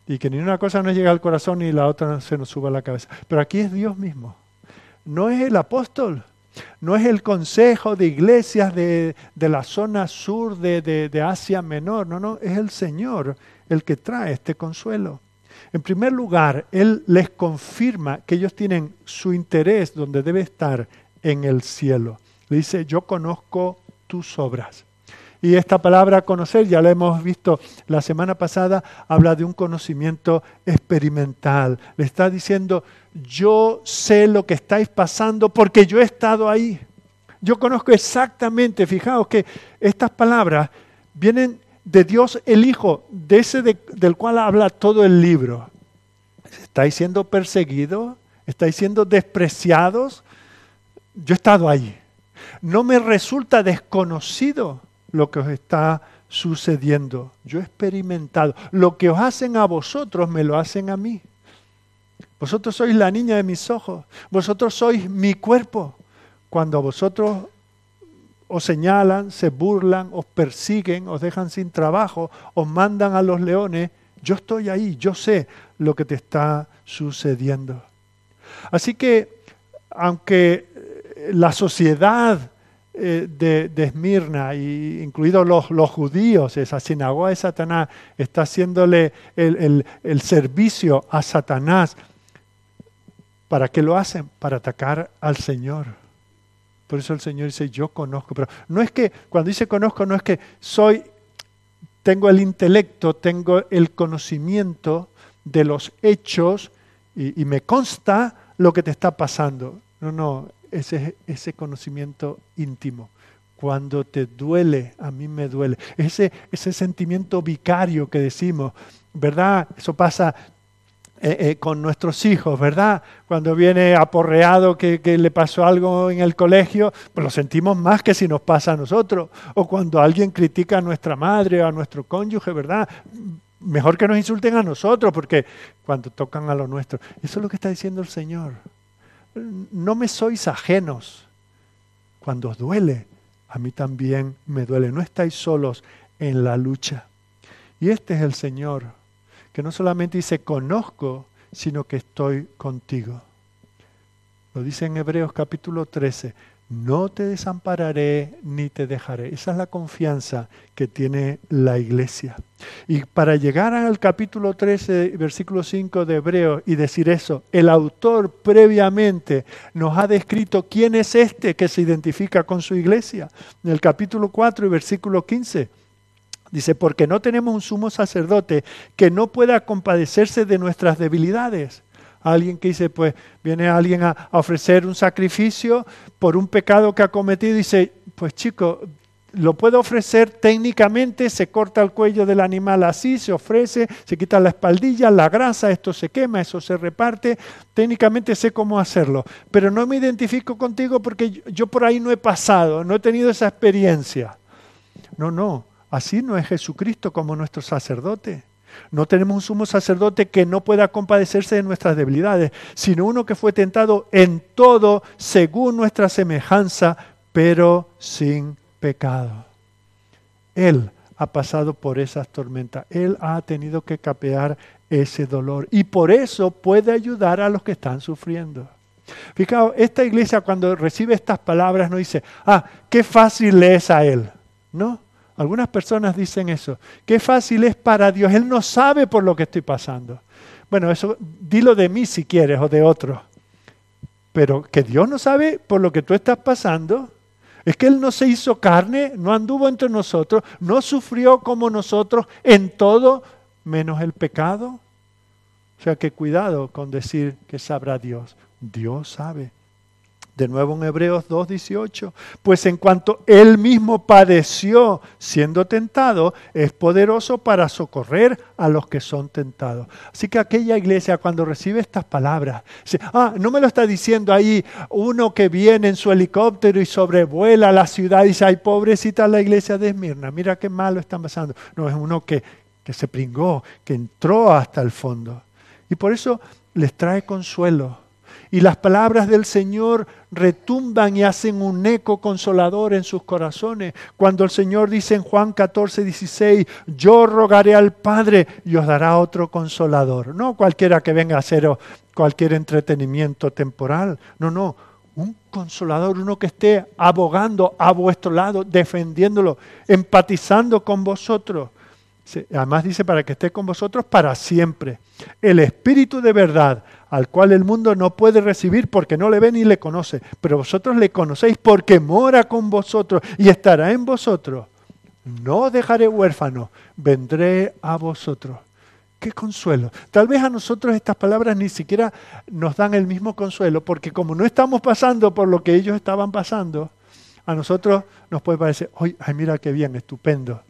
[0.06, 2.68] Y que ni una cosa nos llega al corazón ni la otra se nos sube
[2.68, 3.10] a la cabeza.
[3.28, 4.36] Pero aquí es Dios mismo.
[5.04, 6.24] No es el apóstol,
[6.82, 12.20] no es el consejo de iglesias de, la zona sur de, de Asia Menor, no,
[12.20, 13.36] no, es el Señor
[13.70, 15.22] el que trae este consuelo.
[15.72, 20.88] En primer lugar, Él les confirma que ellos tienen su interés donde debe estar
[21.22, 22.20] en el cielo.
[22.50, 24.86] Le dice, yo conozco tus obras.
[25.44, 30.42] Y esta palabra conocer, ya la hemos visto la semana pasada, habla de un conocimiento
[30.66, 31.78] experimental.
[31.98, 36.80] Le está diciendo, yo sé lo que estáis pasando porque yo he estado ahí.
[37.42, 39.46] Yo conozco exactamente, fijaos que
[39.82, 40.70] estas palabras
[41.14, 45.70] vienen de Dios el Hijo, de ese del cual habla todo el libro.
[46.62, 48.16] ¿Estáis siendo perseguidos?
[48.48, 50.24] ¿Estáis siendo despreciados?
[51.14, 52.00] Yo he estado ahí.
[52.62, 54.80] No me resulta desconocido
[55.14, 57.32] lo que os está sucediendo.
[57.46, 58.56] Yo he experimentado.
[58.72, 61.22] Lo que os hacen a vosotros me lo hacen a mí.
[62.40, 64.04] Vosotros sois la niña de mis ojos.
[64.30, 65.96] Vosotros sois mi cuerpo.
[66.50, 67.46] Cuando a vosotros
[68.48, 73.90] os señalan, se burlan, os persiguen, os dejan sin trabajo, os mandan a los leones,
[74.22, 75.48] yo estoy ahí, yo sé
[75.78, 77.82] lo que te está sucediendo.
[78.72, 79.42] Así que,
[79.90, 80.70] aunque
[81.32, 82.52] la sociedad
[82.96, 87.90] eh, de, de, Esmirna, incluidos los, los, judíos, esa sinagoga de Satanás,
[88.20, 91.98] está haciéndole el, el, servicio a Satanás.
[93.48, 94.30] ¿Para qué lo hacen?
[94.38, 95.88] Para atacar al Señor.
[96.86, 98.36] Por eso el Señor dice, yo conozco.
[98.36, 101.04] Pero no es que, cuando dice conozco, no es que soy,
[102.04, 105.10] tengo el intelecto, tengo el conocimiento
[105.46, 106.70] de los hechos
[107.16, 109.80] y, y me consta lo que te está pasando.
[110.00, 113.10] No, no, ese, ese conocimiento íntimo.
[113.56, 115.78] Cuando te duele, a mí me duele.
[115.96, 118.74] Ese, ese sentimiento vicario que decimos,
[119.14, 119.68] ¿verdad?
[119.78, 120.36] Eso pasa
[121.22, 123.02] eh, eh, con nuestros hijos, ¿verdad?
[123.26, 128.04] Cuando viene aporreado que, que, le pasó algo en el colegio, pues lo sentimos más
[128.04, 129.30] que si nos pasa a nosotros.
[129.54, 132.90] O cuando alguien critica a nuestra madre o a nuestro cónyuge, ¿verdad?
[133.62, 135.46] Mejor que nos insulten a nosotros, porque
[135.86, 137.00] cuando tocan a lo nuestro.
[137.22, 138.56] Eso es lo que está diciendo el Señor
[139.36, 141.26] no me sois ajenos.
[142.20, 143.08] Cuando os duele,
[143.50, 144.92] a mí también me duele.
[144.92, 145.84] No estáis solos
[146.20, 147.08] en la lucha.
[147.80, 148.86] Y este es el Señor,
[149.52, 153.22] que no solamente dice conozco, sino que estoy contigo.
[154.54, 156.34] Lo dice en Hebreos capítulo 13,
[156.70, 159.34] no te desampararé ni te dejaré.
[159.34, 162.36] Esa es la confianza que tiene la iglesia.
[162.88, 168.32] Y para llegar al capítulo 13, versículo 5 de Hebreos y decir eso, el autor
[168.32, 173.30] previamente nos ha descrito quién es este que se identifica con su iglesia.
[173.64, 175.70] En el capítulo 4 y versículo 15.
[176.52, 178.64] Dice, porque no tenemos un sumo sacerdote
[178.96, 181.82] que no pueda compadecerse de nuestras debilidades
[182.24, 183.14] alguien que dice, pues
[183.44, 185.86] viene alguien a, ofrecer un sacrificio
[186.20, 188.82] por un pecado que ha cometido y dice, pues chico,
[189.34, 194.40] lo puedo ofrecer técnicamente, se corta el cuello del animal así, se ofrece, se quita
[194.40, 197.38] la espaldilla, la grasa, esto se quema, eso se reparte,
[197.74, 202.18] técnicamente sé cómo hacerlo, pero no me identifico contigo porque yo por ahí no he
[202.18, 204.38] pasado, no he tenido esa experiencia.
[205.18, 208.44] No, no, así no es Jesucristo como nuestro sacerdote.
[208.92, 213.36] No tenemos un sumo sacerdote que no pueda compadecerse de nuestras debilidades, sino uno que
[213.36, 216.98] fue tentado en todo según nuestra semejanza,
[217.32, 219.46] pero sin pecado.
[220.56, 224.58] Él ha pasado por esas tormentas, Él ha tenido que capear
[224.90, 228.68] ese dolor y por eso puede ayudar a los que están sufriendo.
[229.36, 234.30] Fijaos, esta iglesia cuando recibe estas palabras no dice, ah, qué fácil es a Él.
[234.72, 235.00] No,
[235.38, 236.78] algunas personas dicen eso.
[237.06, 238.32] Qué fácil es para Dios.
[238.34, 240.20] Él no sabe por lo que estoy pasando.
[240.70, 243.22] Bueno, eso dilo de mí si quieres o de otro.
[244.32, 247.10] Pero que Dios no sabe por lo que tú estás pasando.
[247.66, 252.26] Es que Él no se hizo carne, no anduvo entre nosotros, no sufrió como nosotros
[252.44, 253.24] en todo
[253.64, 254.80] menos el pecado.
[255.80, 258.36] O sea que cuidado con decir que sabrá Dios.
[258.60, 259.52] Dios sabe.
[260.36, 262.12] De nuevo en Hebreos 2.18,
[262.42, 269.00] pues en cuanto él mismo padeció siendo tentado, es poderoso para socorrer a los que
[269.00, 269.88] son tentados.
[270.12, 274.34] Así que aquella iglesia cuando recibe estas palabras, dice, ah, no me lo está diciendo
[274.34, 279.28] ahí uno que viene en su helicóptero y sobrevuela la ciudad y dice, ay, pobrecita
[279.28, 281.54] la iglesia de Esmirna, mira qué malo están pasando.
[281.76, 282.42] No, es uno que,
[282.84, 285.44] que se pringó, que entró hasta el fondo.
[285.92, 286.42] Y por eso
[286.74, 288.04] les trae consuelo
[288.54, 290.06] y las palabras del Señor
[290.36, 293.94] retumban y hacen un eco consolador en sus corazones.
[294.18, 299.18] Cuando el Señor dice en Juan 14, 16, yo rogaré al Padre y os dará
[299.18, 300.36] otro consolador.
[300.36, 301.68] No cualquiera que venga a hacer
[302.14, 304.20] cualquier entretenimiento temporal.
[304.40, 304.76] No, no.
[305.16, 311.70] Un consolador, uno que esté abogando a vuestro lado, defendiéndolo, empatizando con vosotros.
[312.54, 315.00] Además dice para que esté con vosotros para siempre.
[315.42, 319.52] El Espíritu de verdad, al cual el mundo no puede recibir porque no le ve
[319.52, 324.68] ni le conoce, pero vosotros le conocéis porque mora con vosotros y estará en vosotros.
[325.26, 328.58] No dejaré huérfano, vendré a vosotros.
[329.20, 329.92] Qué consuelo.
[330.12, 332.12] Tal vez a nosotros estas palabras ni siquiera
[332.52, 336.32] nos dan el mismo consuelo, porque como no estamos pasando por lo que ellos estaban
[336.32, 336.90] pasando,
[337.46, 340.62] a nosotros nos puede parecer, ay, mira qué bien, estupendo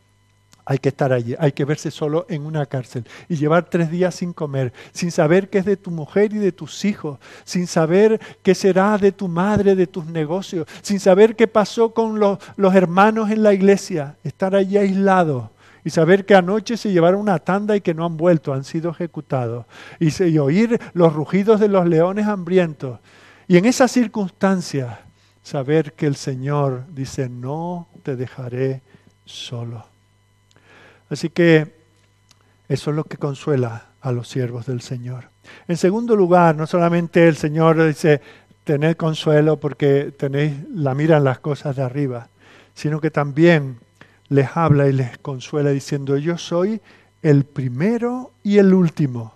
[0.66, 4.16] hay que estar allí, hay que verse solo en una cárcel y llevar tres días
[4.16, 8.20] sin comer, sin saber qué es de tu mujer y de tus hijos, sin saber
[8.42, 12.40] qué será de tu madre, de tus negocios, sin saber qué pasó con los,
[12.74, 15.52] hermanos en la iglesia, estar allí aislado
[15.84, 18.92] y saber que anoche se llevaron una tanda y que no han vuelto, han sido
[18.92, 19.66] ejecutados,
[20.00, 23.00] y, y oír los rugidos de los leones hambrientos.
[23.50, 24.98] Y en esas circunstancias,
[25.44, 28.82] saber que el Señor dice, no te dejaré
[29.26, 29.93] solo.
[31.10, 31.74] Así que
[32.70, 35.30] eso es lo que consuela a los siervos del Señor.
[35.68, 38.22] En segundo lugar, no solamente el Señor dice,
[38.64, 42.30] tened consuelo porque tenéis la mira en las cosas de arriba,
[42.74, 43.78] sino que también
[44.30, 46.82] les habla y les consuela diciendo, yo soy
[47.22, 49.34] el primero y el último.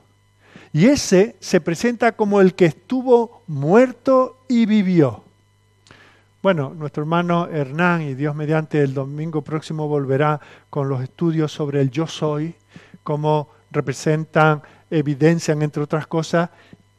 [0.74, 5.24] Y ese se presenta como el que estuvo muerto y vivió.
[6.48, 10.40] Bueno, nuestro hermano Hernán y Dios mediante el domingo próximo volverá
[10.70, 12.56] con los estudios sobre el yo soy,
[13.04, 16.50] cómo representan, evidencian, entre otras cosas,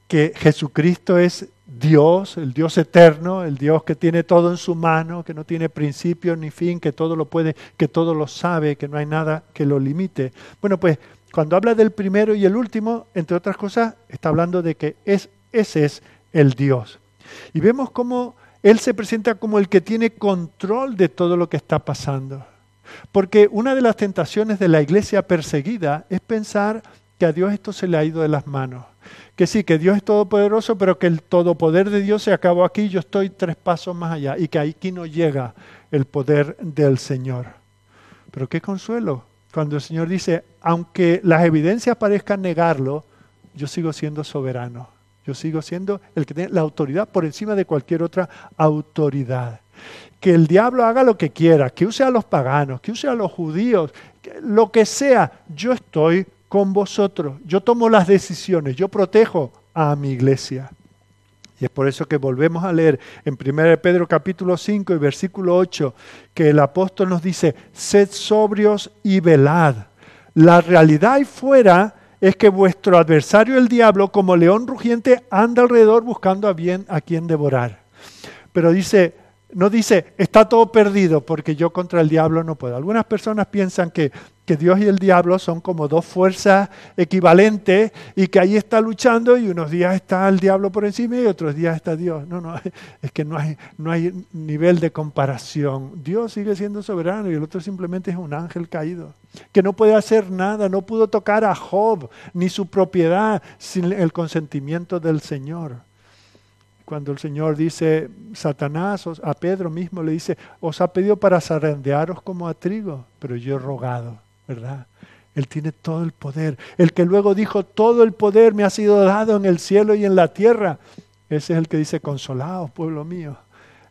[0.06, 5.24] que Jesucristo es Dios, el Dios eterno, el Dios que tiene todo en su mano,
[5.24, 8.86] que no tiene principio ni fin, que todo lo puede, que todo lo sabe, que
[8.86, 10.30] no hay nada que lo limite.
[10.60, 10.98] Bueno, pues
[11.32, 15.30] cuando habla del primero y el último, entre otras cosas, está hablando de que es,
[15.52, 16.02] ese es
[16.34, 16.98] el Dios.
[17.54, 21.56] Y vemos cómo él se presenta como el que tiene control de todo lo que
[21.56, 22.44] está pasando.
[23.12, 26.82] Porque una de las tentaciones de la iglesia perseguida es pensar
[27.18, 28.84] que a Dios esto se le ha ido de las manos.
[29.36, 32.88] Que sí, que Dios es todopoderoso, pero que el todopoder de Dios se acabó aquí,
[32.88, 35.54] yo estoy tres pasos más allá y que aquí no llega
[35.90, 37.46] el poder del Señor.
[38.30, 43.04] Pero qué consuelo cuando el Señor dice, aunque las evidencias parezcan negarlo,
[43.54, 44.88] yo sigo siendo soberano.
[45.28, 49.60] Yo sigo siendo el que tiene la autoridad por encima de cualquier otra autoridad.
[50.20, 53.12] Que el diablo haga lo que quiera, que use a los paganos, que use a
[53.12, 53.92] los judíos,
[54.40, 57.34] lo que sea, yo estoy con vosotros.
[57.44, 60.70] Yo tomo las decisiones, yo protejo a mi iglesia.
[61.60, 65.58] Y es por eso que volvemos a leer en 1 Pedro capítulo 5 y versículo
[65.58, 65.94] 8
[66.32, 69.74] que el apóstol nos dice, sed sobrios y velad.
[70.32, 76.02] La realidad ahí fuera es que vuestro adversario el diablo, como león rugiente, anda alrededor
[76.02, 77.84] buscando a bien a quien devorar.
[78.52, 79.14] Pero dice,
[79.52, 82.76] no dice, está todo perdido porque yo contra el diablo no puedo.
[82.76, 84.10] Algunas personas piensan que,
[84.48, 89.36] que, Dios y el diablo son como dos fuerzas equivalentes y que ahí está luchando
[89.36, 92.26] y unos días está el diablo por encima y otros días está Dios.
[92.26, 92.54] No, no,
[93.02, 96.02] es que no hay, no hay nivel de comparación.
[96.02, 99.12] Dios sigue siendo soberano y el otro simplemente es un ángel caído
[99.52, 104.12] que no puede hacer nada, no pudo tocar a Job ni su propiedad sin el
[104.12, 105.76] consentimiento del Señor.
[106.84, 112.22] Cuando el Señor dice, Satanás a Pedro mismo le dice, os ha pedido para zarandearos
[112.22, 114.18] como a trigo, pero yo he rogado,
[114.48, 114.86] ¿verdad?
[115.34, 116.58] Él tiene todo el poder.
[116.78, 120.04] El que luego dijo, todo el poder me ha sido dado en el cielo y
[120.04, 120.78] en la tierra.
[121.28, 123.36] Ese es el que dice, consolaos, pueblo mío.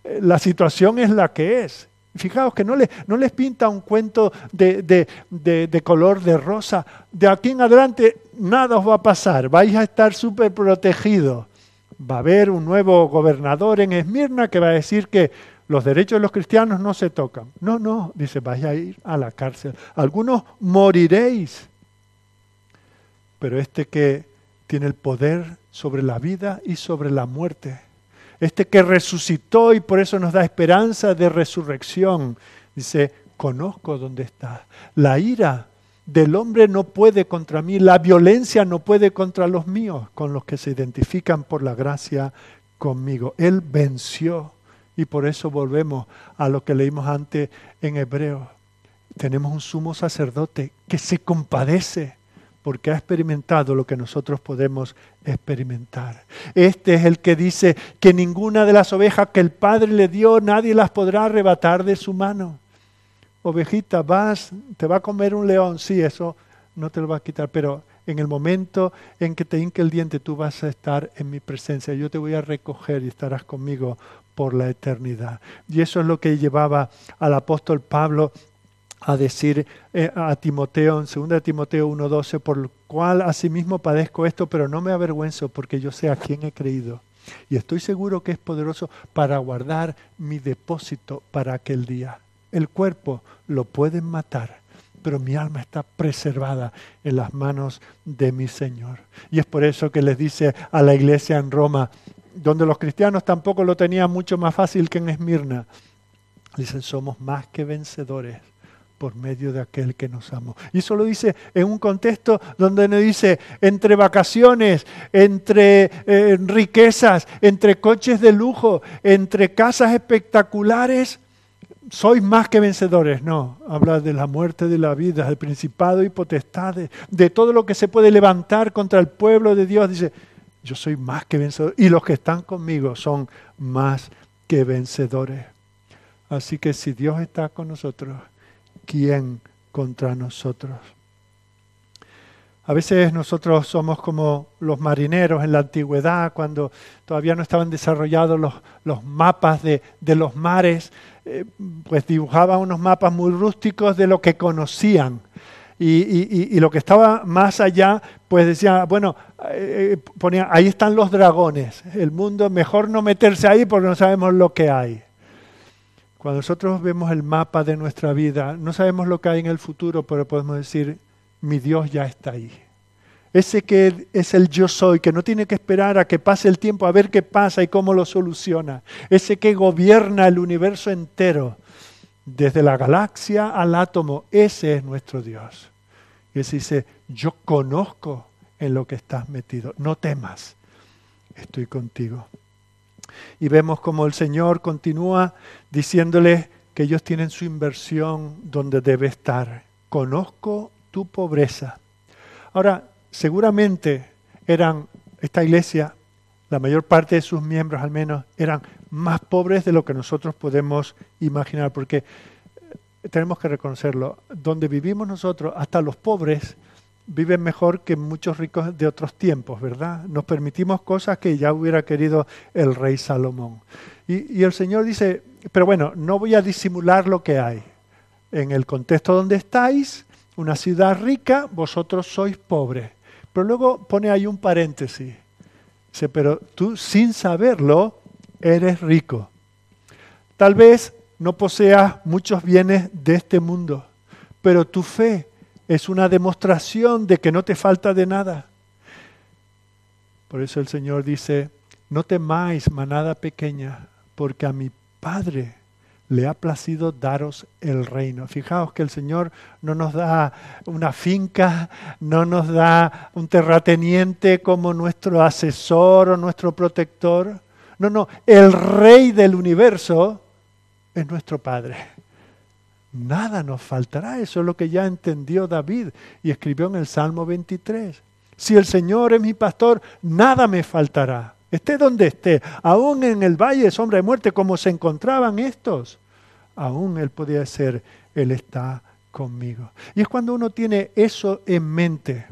[0.03, 1.87] Eh, la situación es la que es.
[2.15, 4.81] Fijaos que no, no les pinta un cuento de,
[5.29, 6.85] de, color de rosa.
[7.11, 11.45] De aquí en adelante nada os va a pasar, vais a estar súper protegidos.
[11.99, 15.31] Va a haber un nuevo gobernador en Esmirna que va a decir que
[15.67, 17.51] los derechos de los cristianos no se tocan.
[17.59, 19.73] No, no, dice, vais a ir a la cárcel.
[19.95, 21.67] Algunos moriréis.
[23.39, 24.25] Pero este que
[24.65, 27.79] tiene el poder sobre la vida y sobre la muerte,
[28.39, 32.37] este que resucitó y por eso nos da esperanza de resurrección.
[32.75, 34.65] Dice, conozco dónde está.
[34.95, 35.67] La ira
[36.05, 40.45] del hombre no puede contra mí, la violencia no puede contra los míos, con los
[40.45, 42.31] que se identifican por la gracia
[42.77, 43.35] conmigo.
[43.37, 44.53] Él venció
[44.97, 47.49] y por eso volvemos a lo que leímos antes
[47.81, 48.49] en Hebreo.
[49.15, 52.17] Tenemos un sumo sacerdote que se compadece
[52.63, 56.25] porque ha experimentado lo que nosotros podemos experimentar.
[56.53, 60.41] Este es el que dice que ninguna de las ovejas que el Padre le dio,
[60.41, 62.59] nadie las podrá arrebatar de su mano.
[63.43, 66.35] Ovejita, vas, te va a comer un león, sí, eso
[66.75, 69.89] no te lo va a quitar, pero en el momento en que te hinque el
[69.89, 71.93] diente, tú vas a estar en mi presencia.
[71.93, 73.97] Yo te voy a recoger y estarás conmigo
[74.37, 75.41] por la eternidad.
[75.67, 78.31] Y eso es lo que llevaba al apóstol Pablo
[79.01, 84.45] a decir eh, a Timoteo, en 2 Timoteo 1.12, por lo cual asimismo padezco esto,
[84.45, 87.01] pero no me avergüenzo porque yo sé a quién he creído.
[87.49, 92.19] Y estoy seguro que es poderoso para guardar mi depósito para aquel día.
[92.51, 94.59] El cuerpo lo pueden matar,
[95.01, 96.73] pero mi alma está preservada
[97.03, 98.99] en las manos de mi Señor.
[99.31, 101.89] Y es por eso que les dice a la iglesia en Roma,
[102.41, 105.65] donde los cristianos tampoco lo tenían mucho más fácil que en Esmirna,
[106.55, 108.37] dicen, somos más que vencedores
[108.97, 110.55] por medio de aquel que nos amó.
[110.73, 117.27] Y eso lo dice en un contexto donde nos dice, entre vacaciones, entre eh, riquezas,
[117.41, 121.19] entre coches de lujo, entre casas espectaculares,
[121.89, 123.21] sois más que vencedores.
[123.21, 127.65] No, habla de la muerte, de la vida, del principado y potestades, de todo lo
[127.65, 129.89] que se puede levantar contra el pueblo de Dios.
[129.89, 130.11] Dice,
[130.67, 131.73] yo soy más que vencedor.
[131.77, 134.11] Y los que están conmigo son más
[134.47, 135.45] que vencedores.
[136.29, 138.17] Así que si Dios está con nosotros,
[138.85, 139.39] ¿quién
[139.71, 140.77] contra nosotros?
[142.65, 146.69] A veces nosotros somos como los marineros en la antigüedad, cuando
[147.05, 148.53] todavía no estaban desarrollados los,
[148.83, 150.91] los mapas de, de, los mares,
[151.23, 151.45] eh,
[151.85, 155.21] pues dibujaban unos mapas muy rústicos de lo que conocían.
[155.79, 159.15] Y, lo que estaba más allá, pues decía, bueno,
[159.51, 163.95] eh, eh, ponía, ahí están los dragones, el mundo, mejor no meterse ahí porque no
[163.95, 165.03] sabemos lo que hay.
[166.17, 169.59] Cuando nosotros vemos el mapa de nuestra vida, no sabemos lo que hay en el
[169.59, 170.97] futuro, pero podemos decir,
[171.41, 172.51] mi Dios ya está ahí.
[173.33, 176.57] Ese que es el yo soy, que no tiene que esperar a que pase el
[176.57, 178.81] tiempo a ver qué pasa y cómo lo soluciona.
[179.11, 181.57] Ese que gobierna el universo entero,
[182.27, 185.69] desde la galaxia al átomo, ese es nuestro Dios.
[186.35, 188.27] Y ese dice, yo conozco
[188.59, 190.55] en lo que estás metido, no temas,
[191.35, 192.27] estoy contigo.
[193.39, 195.35] Y vemos como el Señor continúa
[195.71, 199.63] diciéndole que ellos tienen su inversión donde debe estar.
[199.87, 201.79] Conozco tu pobreza.
[202.51, 204.11] Ahora, seguramente
[204.45, 204.87] eran,
[205.21, 205.95] esta iglesia,
[206.49, 210.35] la mayor parte de sus miembros al menos, eran más pobres de lo que nosotros
[210.35, 216.57] podemos imaginar, porque eh, tenemos que reconocerlo, donde vivimos nosotros, hasta los pobres
[217.07, 220.03] viven mejor que muchos ricos de otros tiempos, ¿verdad?
[220.03, 223.61] Nos permitimos cosas que ya hubiera querido el rey Salomón.
[224.07, 227.63] Y, el Señor dice, pero bueno, no voy a disimular lo que hay.
[228.31, 232.91] En el contexto donde estáis, una ciudad rica, vosotros sois pobres.
[233.33, 235.15] Pero luego pone ahí un paréntesis.
[235.91, 237.99] Dice, pero tú sin saberlo
[238.41, 239.29] eres rico.
[240.35, 243.85] Tal vez no poseas muchos bienes de este mundo,
[244.41, 245.27] pero tu fe
[245.67, 248.45] es una demostración de que no te falta de nada.
[250.27, 251.49] Por eso el Señor dice,
[251.89, 255.55] no temáis manada pequeña, porque a mi Padre
[256.09, 258.27] le ha placido daros el reino.
[258.27, 259.31] Fijaos que el Señor
[259.61, 260.33] no nos da
[260.65, 261.69] una finca,
[261.99, 267.41] no nos da un terrateniente como nuestro asesor o nuestro protector.
[267.79, 270.21] No, no, el rey del universo
[270.93, 271.75] es nuestro Padre
[272.97, 274.19] nada nos faltará.
[274.19, 275.89] Eso es lo que ya entendió David
[276.23, 278.01] y escribió en el Salmo 23.
[278.35, 281.33] Si el Señor es mi pastor, nada me faltará.
[281.49, 285.97] Esté donde esté, aún en el valle de sombra de muerte, como se encontraban estos,
[286.55, 287.81] aún Él podía ser,
[288.13, 289.71] Él está conmigo.
[289.95, 292.25] Y es cuando uno tiene eso en mente,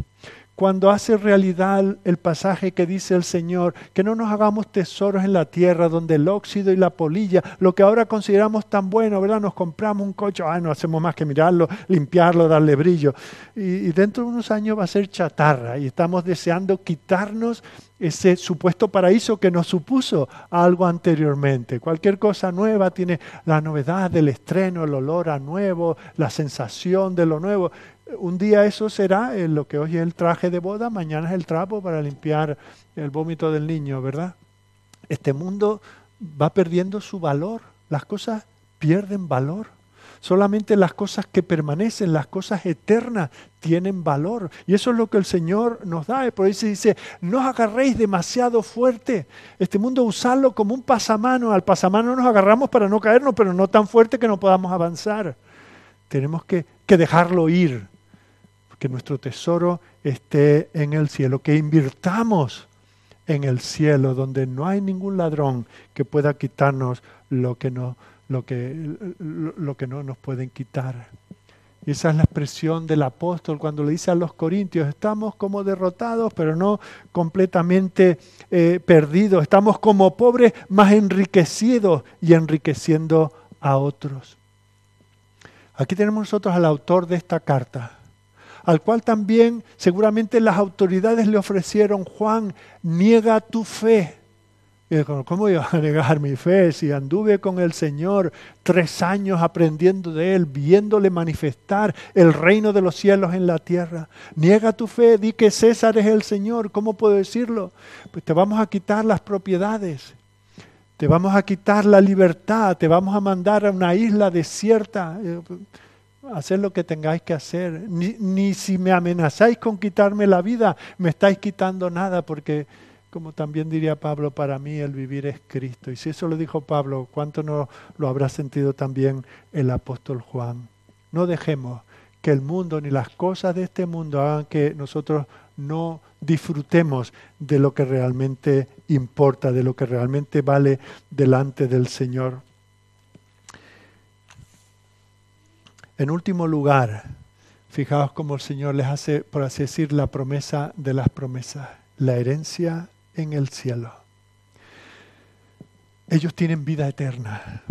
[0.56, 5.34] cuando hace realidad el pasaje que dice el Señor, que no nos hagamos tesoros en
[5.34, 9.42] la tierra donde el óxido y la polilla, lo que ahora consideramos tan bueno, ¿verdad?
[9.42, 13.14] Nos compramos un coche, ah, no hacemos más que mirarlo, limpiarlo, darle brillo.
[13.56, 17.62] Y, y dentro de unos años va a ser chatarra y estamos deseando quitarnos
[18.00, 21.80] ese supuesto paraíso que nos supuso algo anteriormente.
[21.80, 27.26] Cualquier cosa nueva tiene la novedad del estreno, el olor a nuevo, la sensación de
[27.26, 27.72] lo nuevo.
[28.18, 31.46] Un día eso será lo que hoy es el traje de boda, mañana es el
[31.46, 32.58] trapo para limpiar
[32.96, 34.36] el vómito del niño, ¿verdad?
[35.10, 35.82] Este mundo
[36.40, 38.46] va perdiendo su valor, las cosas
[38.78, 39.68] pierden valor.
[40.22, 43.30] Solamente las cosas que permanecen, las cosas eternas,
[43.60, 44.50] tienen valor.
[44.66, 46.30] Y eso es lo que el Señor nos da.
[46.32, 49.28] Por eso dice, no os agarréis demasiado fuerte.
[49.60, 51.52] Este mundo usarlo como un pasamano.
[51.52, 55.36] Al pasamano nos agarramos para no caernos, pero no tan fuerte que no podamos avanzar.
[56.08, 57.88] Tenemos que dejarlo ir.
[58.80, 61.40] Que nuestro tesoro esté en el cielo.
[61.40, 62.68] Que invirtamos
[63.28, 67.96] en el cielo, donde no hay ningún ladrón que pueda quitarnos lo que no
[68.28, 71.08] lo que, lo que no nos pueden quitar.
[71.86, 75.64] Y esa es la expresión del apóstol cuando le dice a los corintios, estamos como
[75.64, 76.80] derrotados, pero no
[77.12, 78.18] completamente
[78.50, 84.38] eh, perdidos, estamos como pobres, más enriquecidos y enriqueciendo a otros.
[85.76, 88.00] Aquí tenemos nosotros al autor de esta carta,
[88.66, 94.16] al cual también seguramente las autoridades le ofrecieron, Juan, niega tu fe
[95.26, 100.36] ¿Cómo iba a negar mi fe si anduve con el Señor tres años aprendiendo de
[100.36, 104.08] Él, viéndole manifestar el reino de los cielos en la tierra?
[104.36, 106.70] Niega tu fe, di que César es el Señor.
[106.70, 107.72] ¿Cómo puedo decirlo?
[108.12, 110.14] Pues te vamos a quitar las propiedades,
[110.98, 115.20] te vamos a quitar la libertad, te vamos a mandar a una isla desierta.
[116.34, 117.88] Hacer lo que tengáis que hacer.
[117.88, 122.68] Ni, ni si me amenazáis con quitarme la vida, me estáis quitando nada porque
[123.16, 125.90] como también diría Pablo, para mí el vivir es Cristo.
[125.90, 130.68] Y si eso lo dijo Pablo, ¿cuánto no lo habrá sentido también el apóstol Juan?
[131.14, 131.82] No dejemos
[132.22, 137.58] que el mundo ni las cosas de este mundo hagan que nosotros no disfrutemos de
[137.58, 142.42] lo que realmente importa, de lo que realmente vale delante del Señor.
[145.98, 147.06] En último lugar,
[147.70, 152.16] fijaos cómo el Señor les hace, por así decir, la promesa de las promesas, la
[152.16, 153.94] herencia en el cielo.
[156.10, 157.64] Ellos tienen vida eterna.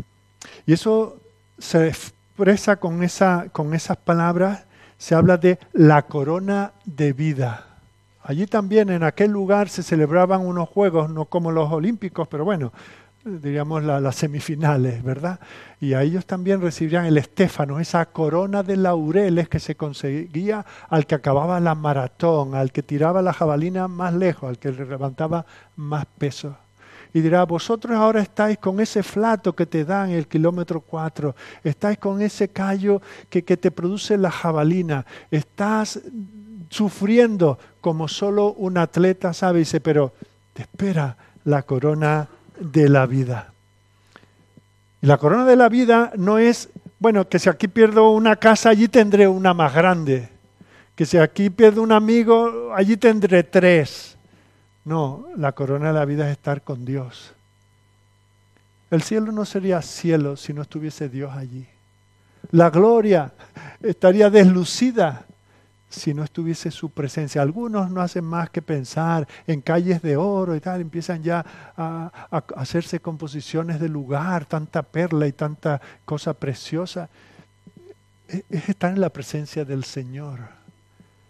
[0.66, 1.20] Y eso
[1.59, 4.64] se expresa con, esa, con esas palabras,
[4.97, 7.66] se habla de la corona de vida.
[8.22, 12.72] Allí también en aquel lugar se celebraban unos juegos, no como los olímpicos, pero bueno,
[13.25, 15.41] diríamos, las semifinales, ¿verdad?
[15.81, 21.07] Y a ellos también recibirían el estéfano, esa corona de laureles que se conseguía al
[21.07, 25.47] que acababa la maratón, al que tiraba la jabalina más lejos, al que levantaba
[25.77, 26.57] más peso.
[27.14, 31.99] Y dirá, vosotros ahora estáis con ese flato que te dan el kilómetro 4, estáis
[31.99, 33.01] con ese callo
[33.31, 36.01] que, que te produce la jabalina, estás
[36.68, 40.12] sufriendo como solo un atleta sabe, dice, pero
[40.53, 43.52] te espera la corona de la vida.
[45.02, 48.70] Y la corona de la vida no es, bueno, que si aquí pierdo una casa,
[48.70, 50.28] allí tendré una más grande.
[50.94, 54.16] Que si aquí pierdo un amigo, allí tendré tres.
[54.84, 57.34] No, la corona de la vida es estar con Dios.
[58.90, 61.66] El cielo no sería cielo si no estuviese Dios allí.
[62.50, 63.32] La gloria
[63.82, 65.26] estaría deslucida
[66.01, 67.42] si no estuviese su presencia.
[67.42, 71.45] Algunos no hacen más que pensar en calles de oro y tal, empiezan ya
[71.76, 72.11] a,
[72.57, 77.09] hacerse composiciones de lugar, tanta perla y tanta cosa preciosa.
[78.28, 80.40] E, es estar en la presencia del Señor.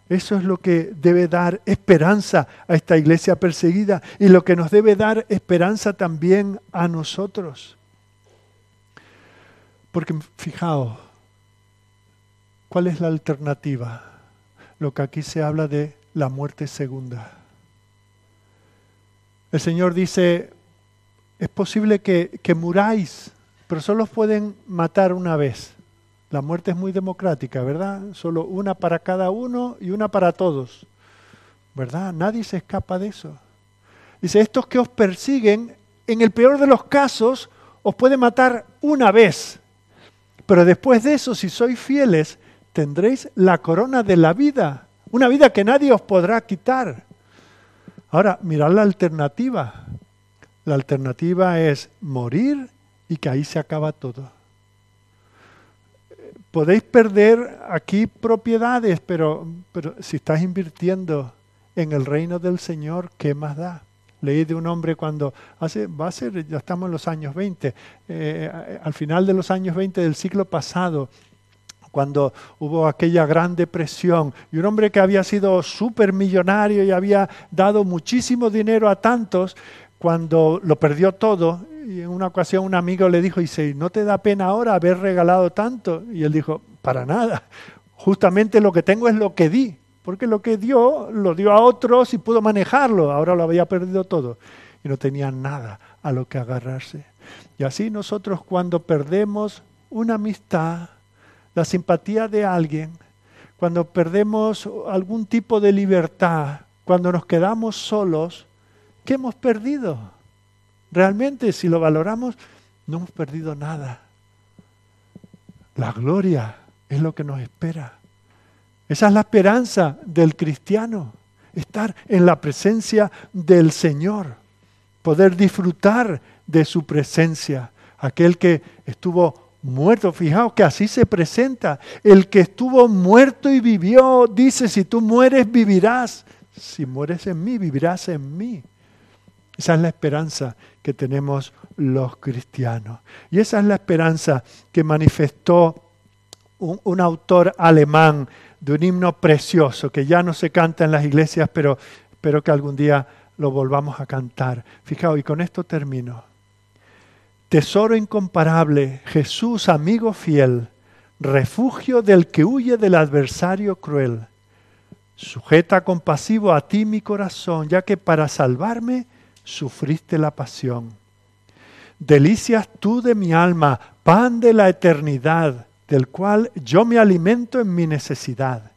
[0.08, 4.70] Eso es lo que debe dar esperanza a esta iglesia perseguida y lo que nos
[4.70, 7.78] debe dar esperanza también a nosotros.
[9.92, 10.98] Porque fijaos,
[12.68, 14.13] ¿cuál es la alternativa?
[14.84, 17.32] Lo que aquí se habla de la muerte segunda.
[19.50, 20.50] El Señor dice,
[21.38, 23.30] es posible que, muráis,
[23.66, 25.72] pero solo pueden matar una vez.
[26.30, 28.12] La muerte es muy democrática, ¿verdad?
[28.12, 30.86] Solo una para cada uno y una para todos.
[31.74, 32.12] ¿Verdad?
[32.12, 33.38] Nadie se escapa de eso.
[34.20, 35.74] Dice, estos que os persiguen,
[36.06, 37.48] en el peor de los casos,
[37.82, 39.58] os pueden matar una vez.
[40.44, 42.38] Pero después de eso, si sois fieles,
[42.74, 47.04] tendréis la corona de la vida, una vida que nadie os podrá quitar.
[48.10, 49.86] Ahora, mirad la alternativa.
[50.64, 52.68] La alternativa es morir
[53.08, 54.30] y que ahí se acaba todo.
[56.50, 61.32] Podéis perder aquí propiedades, pero, pero si estás invirtiendo
[61.76, 63.82] en el reino del Señor, ¿qué más da?
[64.20, 67.74] Leí de un hombre cuando hace, va a ser, ya estamos en los años 20,
[68.08, 71.08] eh, al final de los años 20 del siglo pasado,
[71.94, 77.30] cuando hubo aquella gran depresión, y un hombre que había sido súper millonario y había
[77.52, 79.56] dado muchísimo dinero a tantos,
[79.96, 84.02] cuando lo perdió todo, y en una ocasión un amigo le dijo, dice, ¿no te
[84.02, 86.02] da pena ahora haber regalado tanto?
[86.12, 87.44] Y él dijo, para nada,
[87.92, 91.60] justamente lo que tengo es lo que di, porque lo que dio lo dio a
[91.60, 94.38] otros y pudo manejarlo, ahora lo había perdido todo.
[94.82, 97.06] y no tenían nada a lo que agarrarse.
[97.56, 100.90] Y así nosotros cuando perdemos una amistad,
[101.54, 102.92] la simpatía de alguien,
[103.56, 108.46] cuando perdemos algún tipo de libertad, cuando nos quedamos solos,
[109.04, 109.98] ¿qué hemos perdido?
[110.90, 112.36] Realmente, si lo valoramos,
[112.86, 114.02] no hemos perdido nada.
[115.76, 116.56] La gloria
[116.88, 117.98] es lo que nos espera.
[118.88, 121.12] Esa es la esperanza del cristiano,
[121.54, 124.36] estar en la presencia del Señor,
[125.02, 127.70] poder disfrutar de su presencia.
[127.98, 131.80] Aquel que estuvo muerto, fijaos que así se presenta.
[132.02, 136.24] El que estuvo muerto y vivió, dice, si tú mueres, vivirás.
[136.56, 138.62] Si mueres en mí, vivirás en mí.
[139.56, 143.00] Esa es la esperanza que tenemos los cristianos.
[143.30, 145.90] Y esa es la esperanza que manifestó
[146.58, 148.28] un, autor alemán
[148.60, 151.78] de un himno precioso que ya no se canta en las iglesias, pero
[152.10, 154.64] espero que algún día lo volvamos a cantar.
[154.84, 156.33] Fijaos, y con esto termino.
[157.48, 160.68] Tesoro incomparable, Jesús, amigo fiel,
[161.20, 164.26] refugio del que huye del adversario cruel.
[165.16, 169.06] Sujeta compasivo a ti mi corazón, ya que para salvarme
[169.44, 170.92] sufriste la pasión.
[171.98, 177.72] Delicias tú de mi alma, pan de la eternidad, del cual yo me alimento en
[177.72, 178.72] mi necesidad.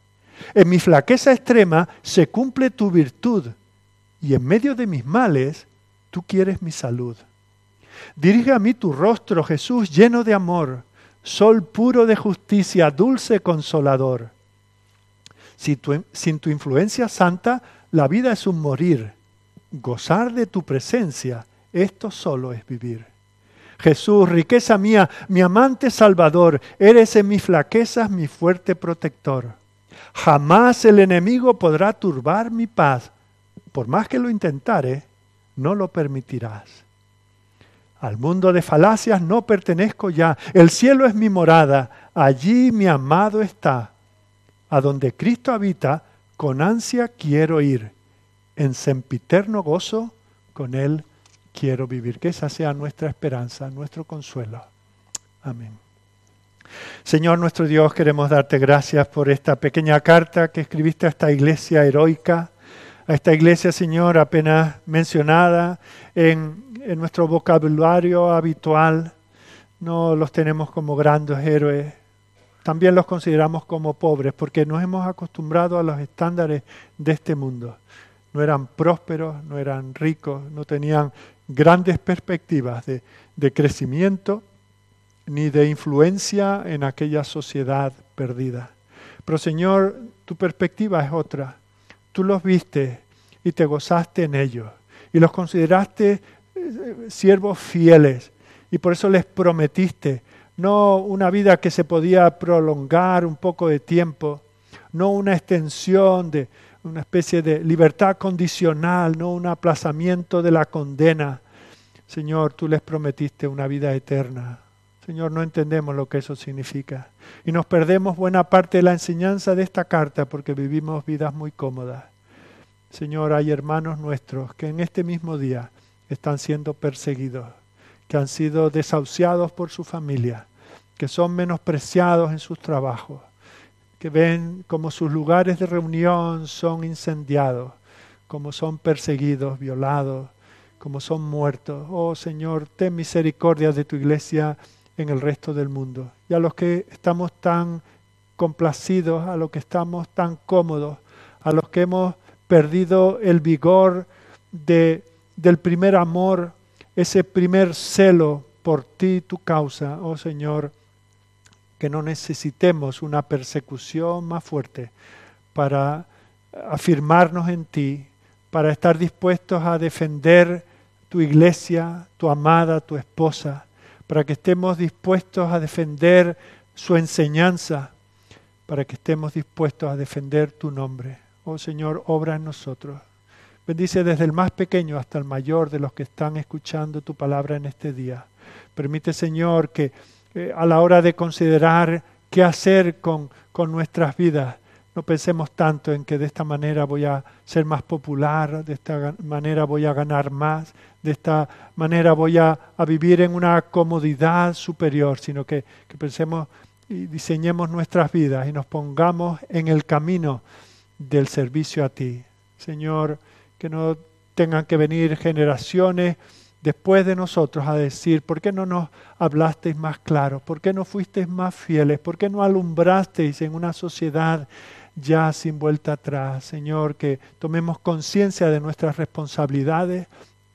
[0.54, 3.48] En mi flaqueza extrema se cumple tu virtud,
[4.20, 5.66] y en medio de mis males
[6.10, 7.16] tú quieres mi salud.
[8.16, 10.82] Dirige a mí tu rostro, Jesús, lleno de amor,
[11.22, 14.30] sol puro de justicia, dulce consolador.
[15.56, 19.12] sin tu influencia santa, la vida es un morir.
[19.70, 23.04] Gozar de tu presencia, esto solo es vivir.
[23.78, 29.52] Jesús, riqueza mía, mi amante Salvador, eres en mis flaquezas mi fuerte protector.
[30.14, 33.10] Jamás el enemigo podrá turbar mi paz.
[33.70, 35.04] Por más que lo intentare,
[35.56, 36.87] no lo permitirás.
[38.00, 40.38] Al mundo de falacias no pertenezco ya.
[40.54, 41.90] El cielo es mi morada.
[42.14, 43.90] Allí mi amado está.
[44.70, 46.04] A donde Cristo habita,
[46.36, 47.90] con ansia quiero ir.
[48.54, 50.12] En sempiterno gozo,
[50.52, 51.04] con Él
[51.52, 52.18] quiero vivir.
[52.18, 54.62] Que esa sea nuestra esperanza, nuestro consuelo.
[55.42, 55.88] Amén.
[57.02, 61.84] Señor nuestro Dios, queremos darte gracias por esta pequeña carta que escribiste a esta iglesia
[61.84, 62.50] heroica,
[63.08, 65.80] a esta iglesia, Señor, apenas mencionada
[66.14, 66.68] en,
[66.98, 69.12] nuestro vocabulario habitual.
[69.80, 71.94] No los tenemos como grandes héroes,
[72.62, 76.62] también los consideramos como pobres porque nos hemos acostumbrado a los estándares
[76.98, 77.78] de este mundo.
[78.34, 81.10] No eran prósperos, no eran ricos, no tenían
[81.46, 84.42] grandes perspectivas de crecimiento
[85.24, 88.70] ni de influencia en aquella sociedad perdida.
[89.24, 91.56] Pero Señor, tu perspectiva es otra.
[92.18, 92.98] Tú los viste
[93.44, 94.66] y te gozaste en ellos
[95.12, 96.20] y los consideraste
[96.56, 98.32] eh, siervos fieles
[98.72, 100.24] y por eso les prometiste
[100.56, 104.42] no una vida que se podía prolongar un poco de tiempo,
[104.90, 106.48] no una extensión de,
[106.82, 111.40] una especie de libertad condicional, no un aplazamiento de la condena.
[112.04, 114.58] Señor, tú les prometiste una vida eterna.
[115.08, 117.08] Señor, no entendemos lo que eso significa.
[117.46, 121.50] Y nos perdemos buena parte de la enseñanza de esta carta porque vivimos vidas muy
[121.50, 122.04] cómodas.
[122.90, 125.70] Señor, hay hermanos nuestros que en este mismo día
[126.10, 127.46] están siendo perseguidos,
[128.06, 130.46] que han sido desahuciados por su familia,
[130.98, 133.22] que son menospreciados en sus trabajos,
[133.98, 137.72] que ven como sus lugares de reunión son incendiados,
[138.26, 140.28] como son perseguidos, violados,
[140.78, 141.86] como son muertos.
[141.90, 144.58] Oh Señor, ten misericordia de tu iglesia
[144.98, 146.10] en el resto del mundo.
[146.28, 147.80] Y a los que estamos tan
[148.36, 150.98] complacidos, a los que estamos tan cómodos,
[151.40, 152.14] a los que hemos
[152.46, 154.06] perdido el vigor
[154.52, 155.04] de,
[155.36, 156.52] del primer amor,
[156.96, 160.72] ese primer celo por ti, tu causa, oh Señor,
[161.78, 164.90] que no necesitemos una persecución más fuerte
[165.52, 166.06] para
[166.68, 168.06] afirmarnos en ti,
[168.50, 170.64] para estar dispuestos a defender
[171.08, 173.64] tu iglesia, tu amada, tu esposa,
[174.08, 176.36] para que estemos dispuestos a defender
[176.74, 177.92] su enseñanza,
[178.66, 181.18] para que estemos dispuestos a defender tu nombre.
[181.44, 183.00] Oh Señor, obra en nosotros.
[183.66, 187.56] Bendice desde el más pequeño hasta el mayor de los que están escuchando tu palabra
[187.56, 188.24] en este día.
[188.74, 189.92] Permite, Señor, que
[190.34, 194.56] eh, a la hora de considerar qué hacer con, con nuestras vidas.
[194.94, 199.14] No pensemos tanto en que de esta manera voy a ser más popular, de esta
[199.22, 200.72] manera voy a ganar más,
[201.02, 206.48] de esta manera voy a, a vivir en una comodidad superior, sino que, que pensemos
[206.88, 210.42] y diseñemos nuestras vidas y nos pongamos en el camino
[210.98, 212.24] del servicio a ti.
[212.56, 213.18] Señor,
[213.58, 213.96] que no
[214.34, 216.16] tengan que venir generaciones
[216.62, 218.88] después de nosotros a decir, ¿por qué no nos
[219.18, 220.40] hablasteis más claro?
[220.40, 221.98] ¿Por qué no fuisteis más fieles?
[221.98, 224.48] ¿Por qué no alumbrasteis en una sociedad
[224.96, 226.44] ya sin vuelta atrás?
[226.44, 230.08] Señor, que tomemos conciencia de nuestras responsabilidades,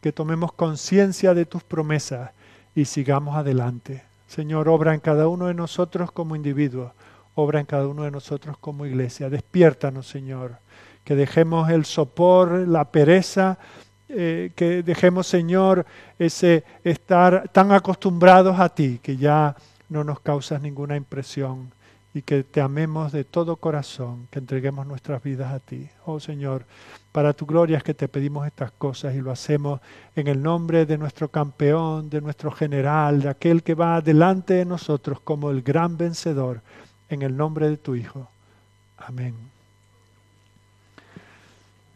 [0.04, 2.32] que tomemos conciencia de tus promesas
[2.76, 4.04] y sigamos adelante.
[4.28, 6.92] Señor, obra en cada uno de nosotros como individuos,
[7.36, 9.30] obra en cada uno de nosotros como iglesia.
[9.30, 10.58] Despiértanos, Señor,
[11.06, 13.58] que dejemos el sopor, la pereza,
[14.10, 15.86] eh, que dejemos, Señor,
[16.20, 19.56] ese estar tan acostumbrados a ti que ya
[19.88, 21.72] no nos causas ninguna impresión
[22.14, 25.90] y que te amemos de todo corazón, que entreguemos nuestras vidas a ti.
[26.06, 26.66] Oh Señor,
[27.12, 29.82] para tu gloria es que te pedimos estas cosas y lo hacemos
[30.16, 34.66] en el nombre de nuestro campeón, de nuestro general, de aquel que va delante de
[34.66, 36.62] nosotros como el gran vencedor,
[37.10, 38.30] en el nombre de tu Hijo.
[38.98, 39.53] Amén.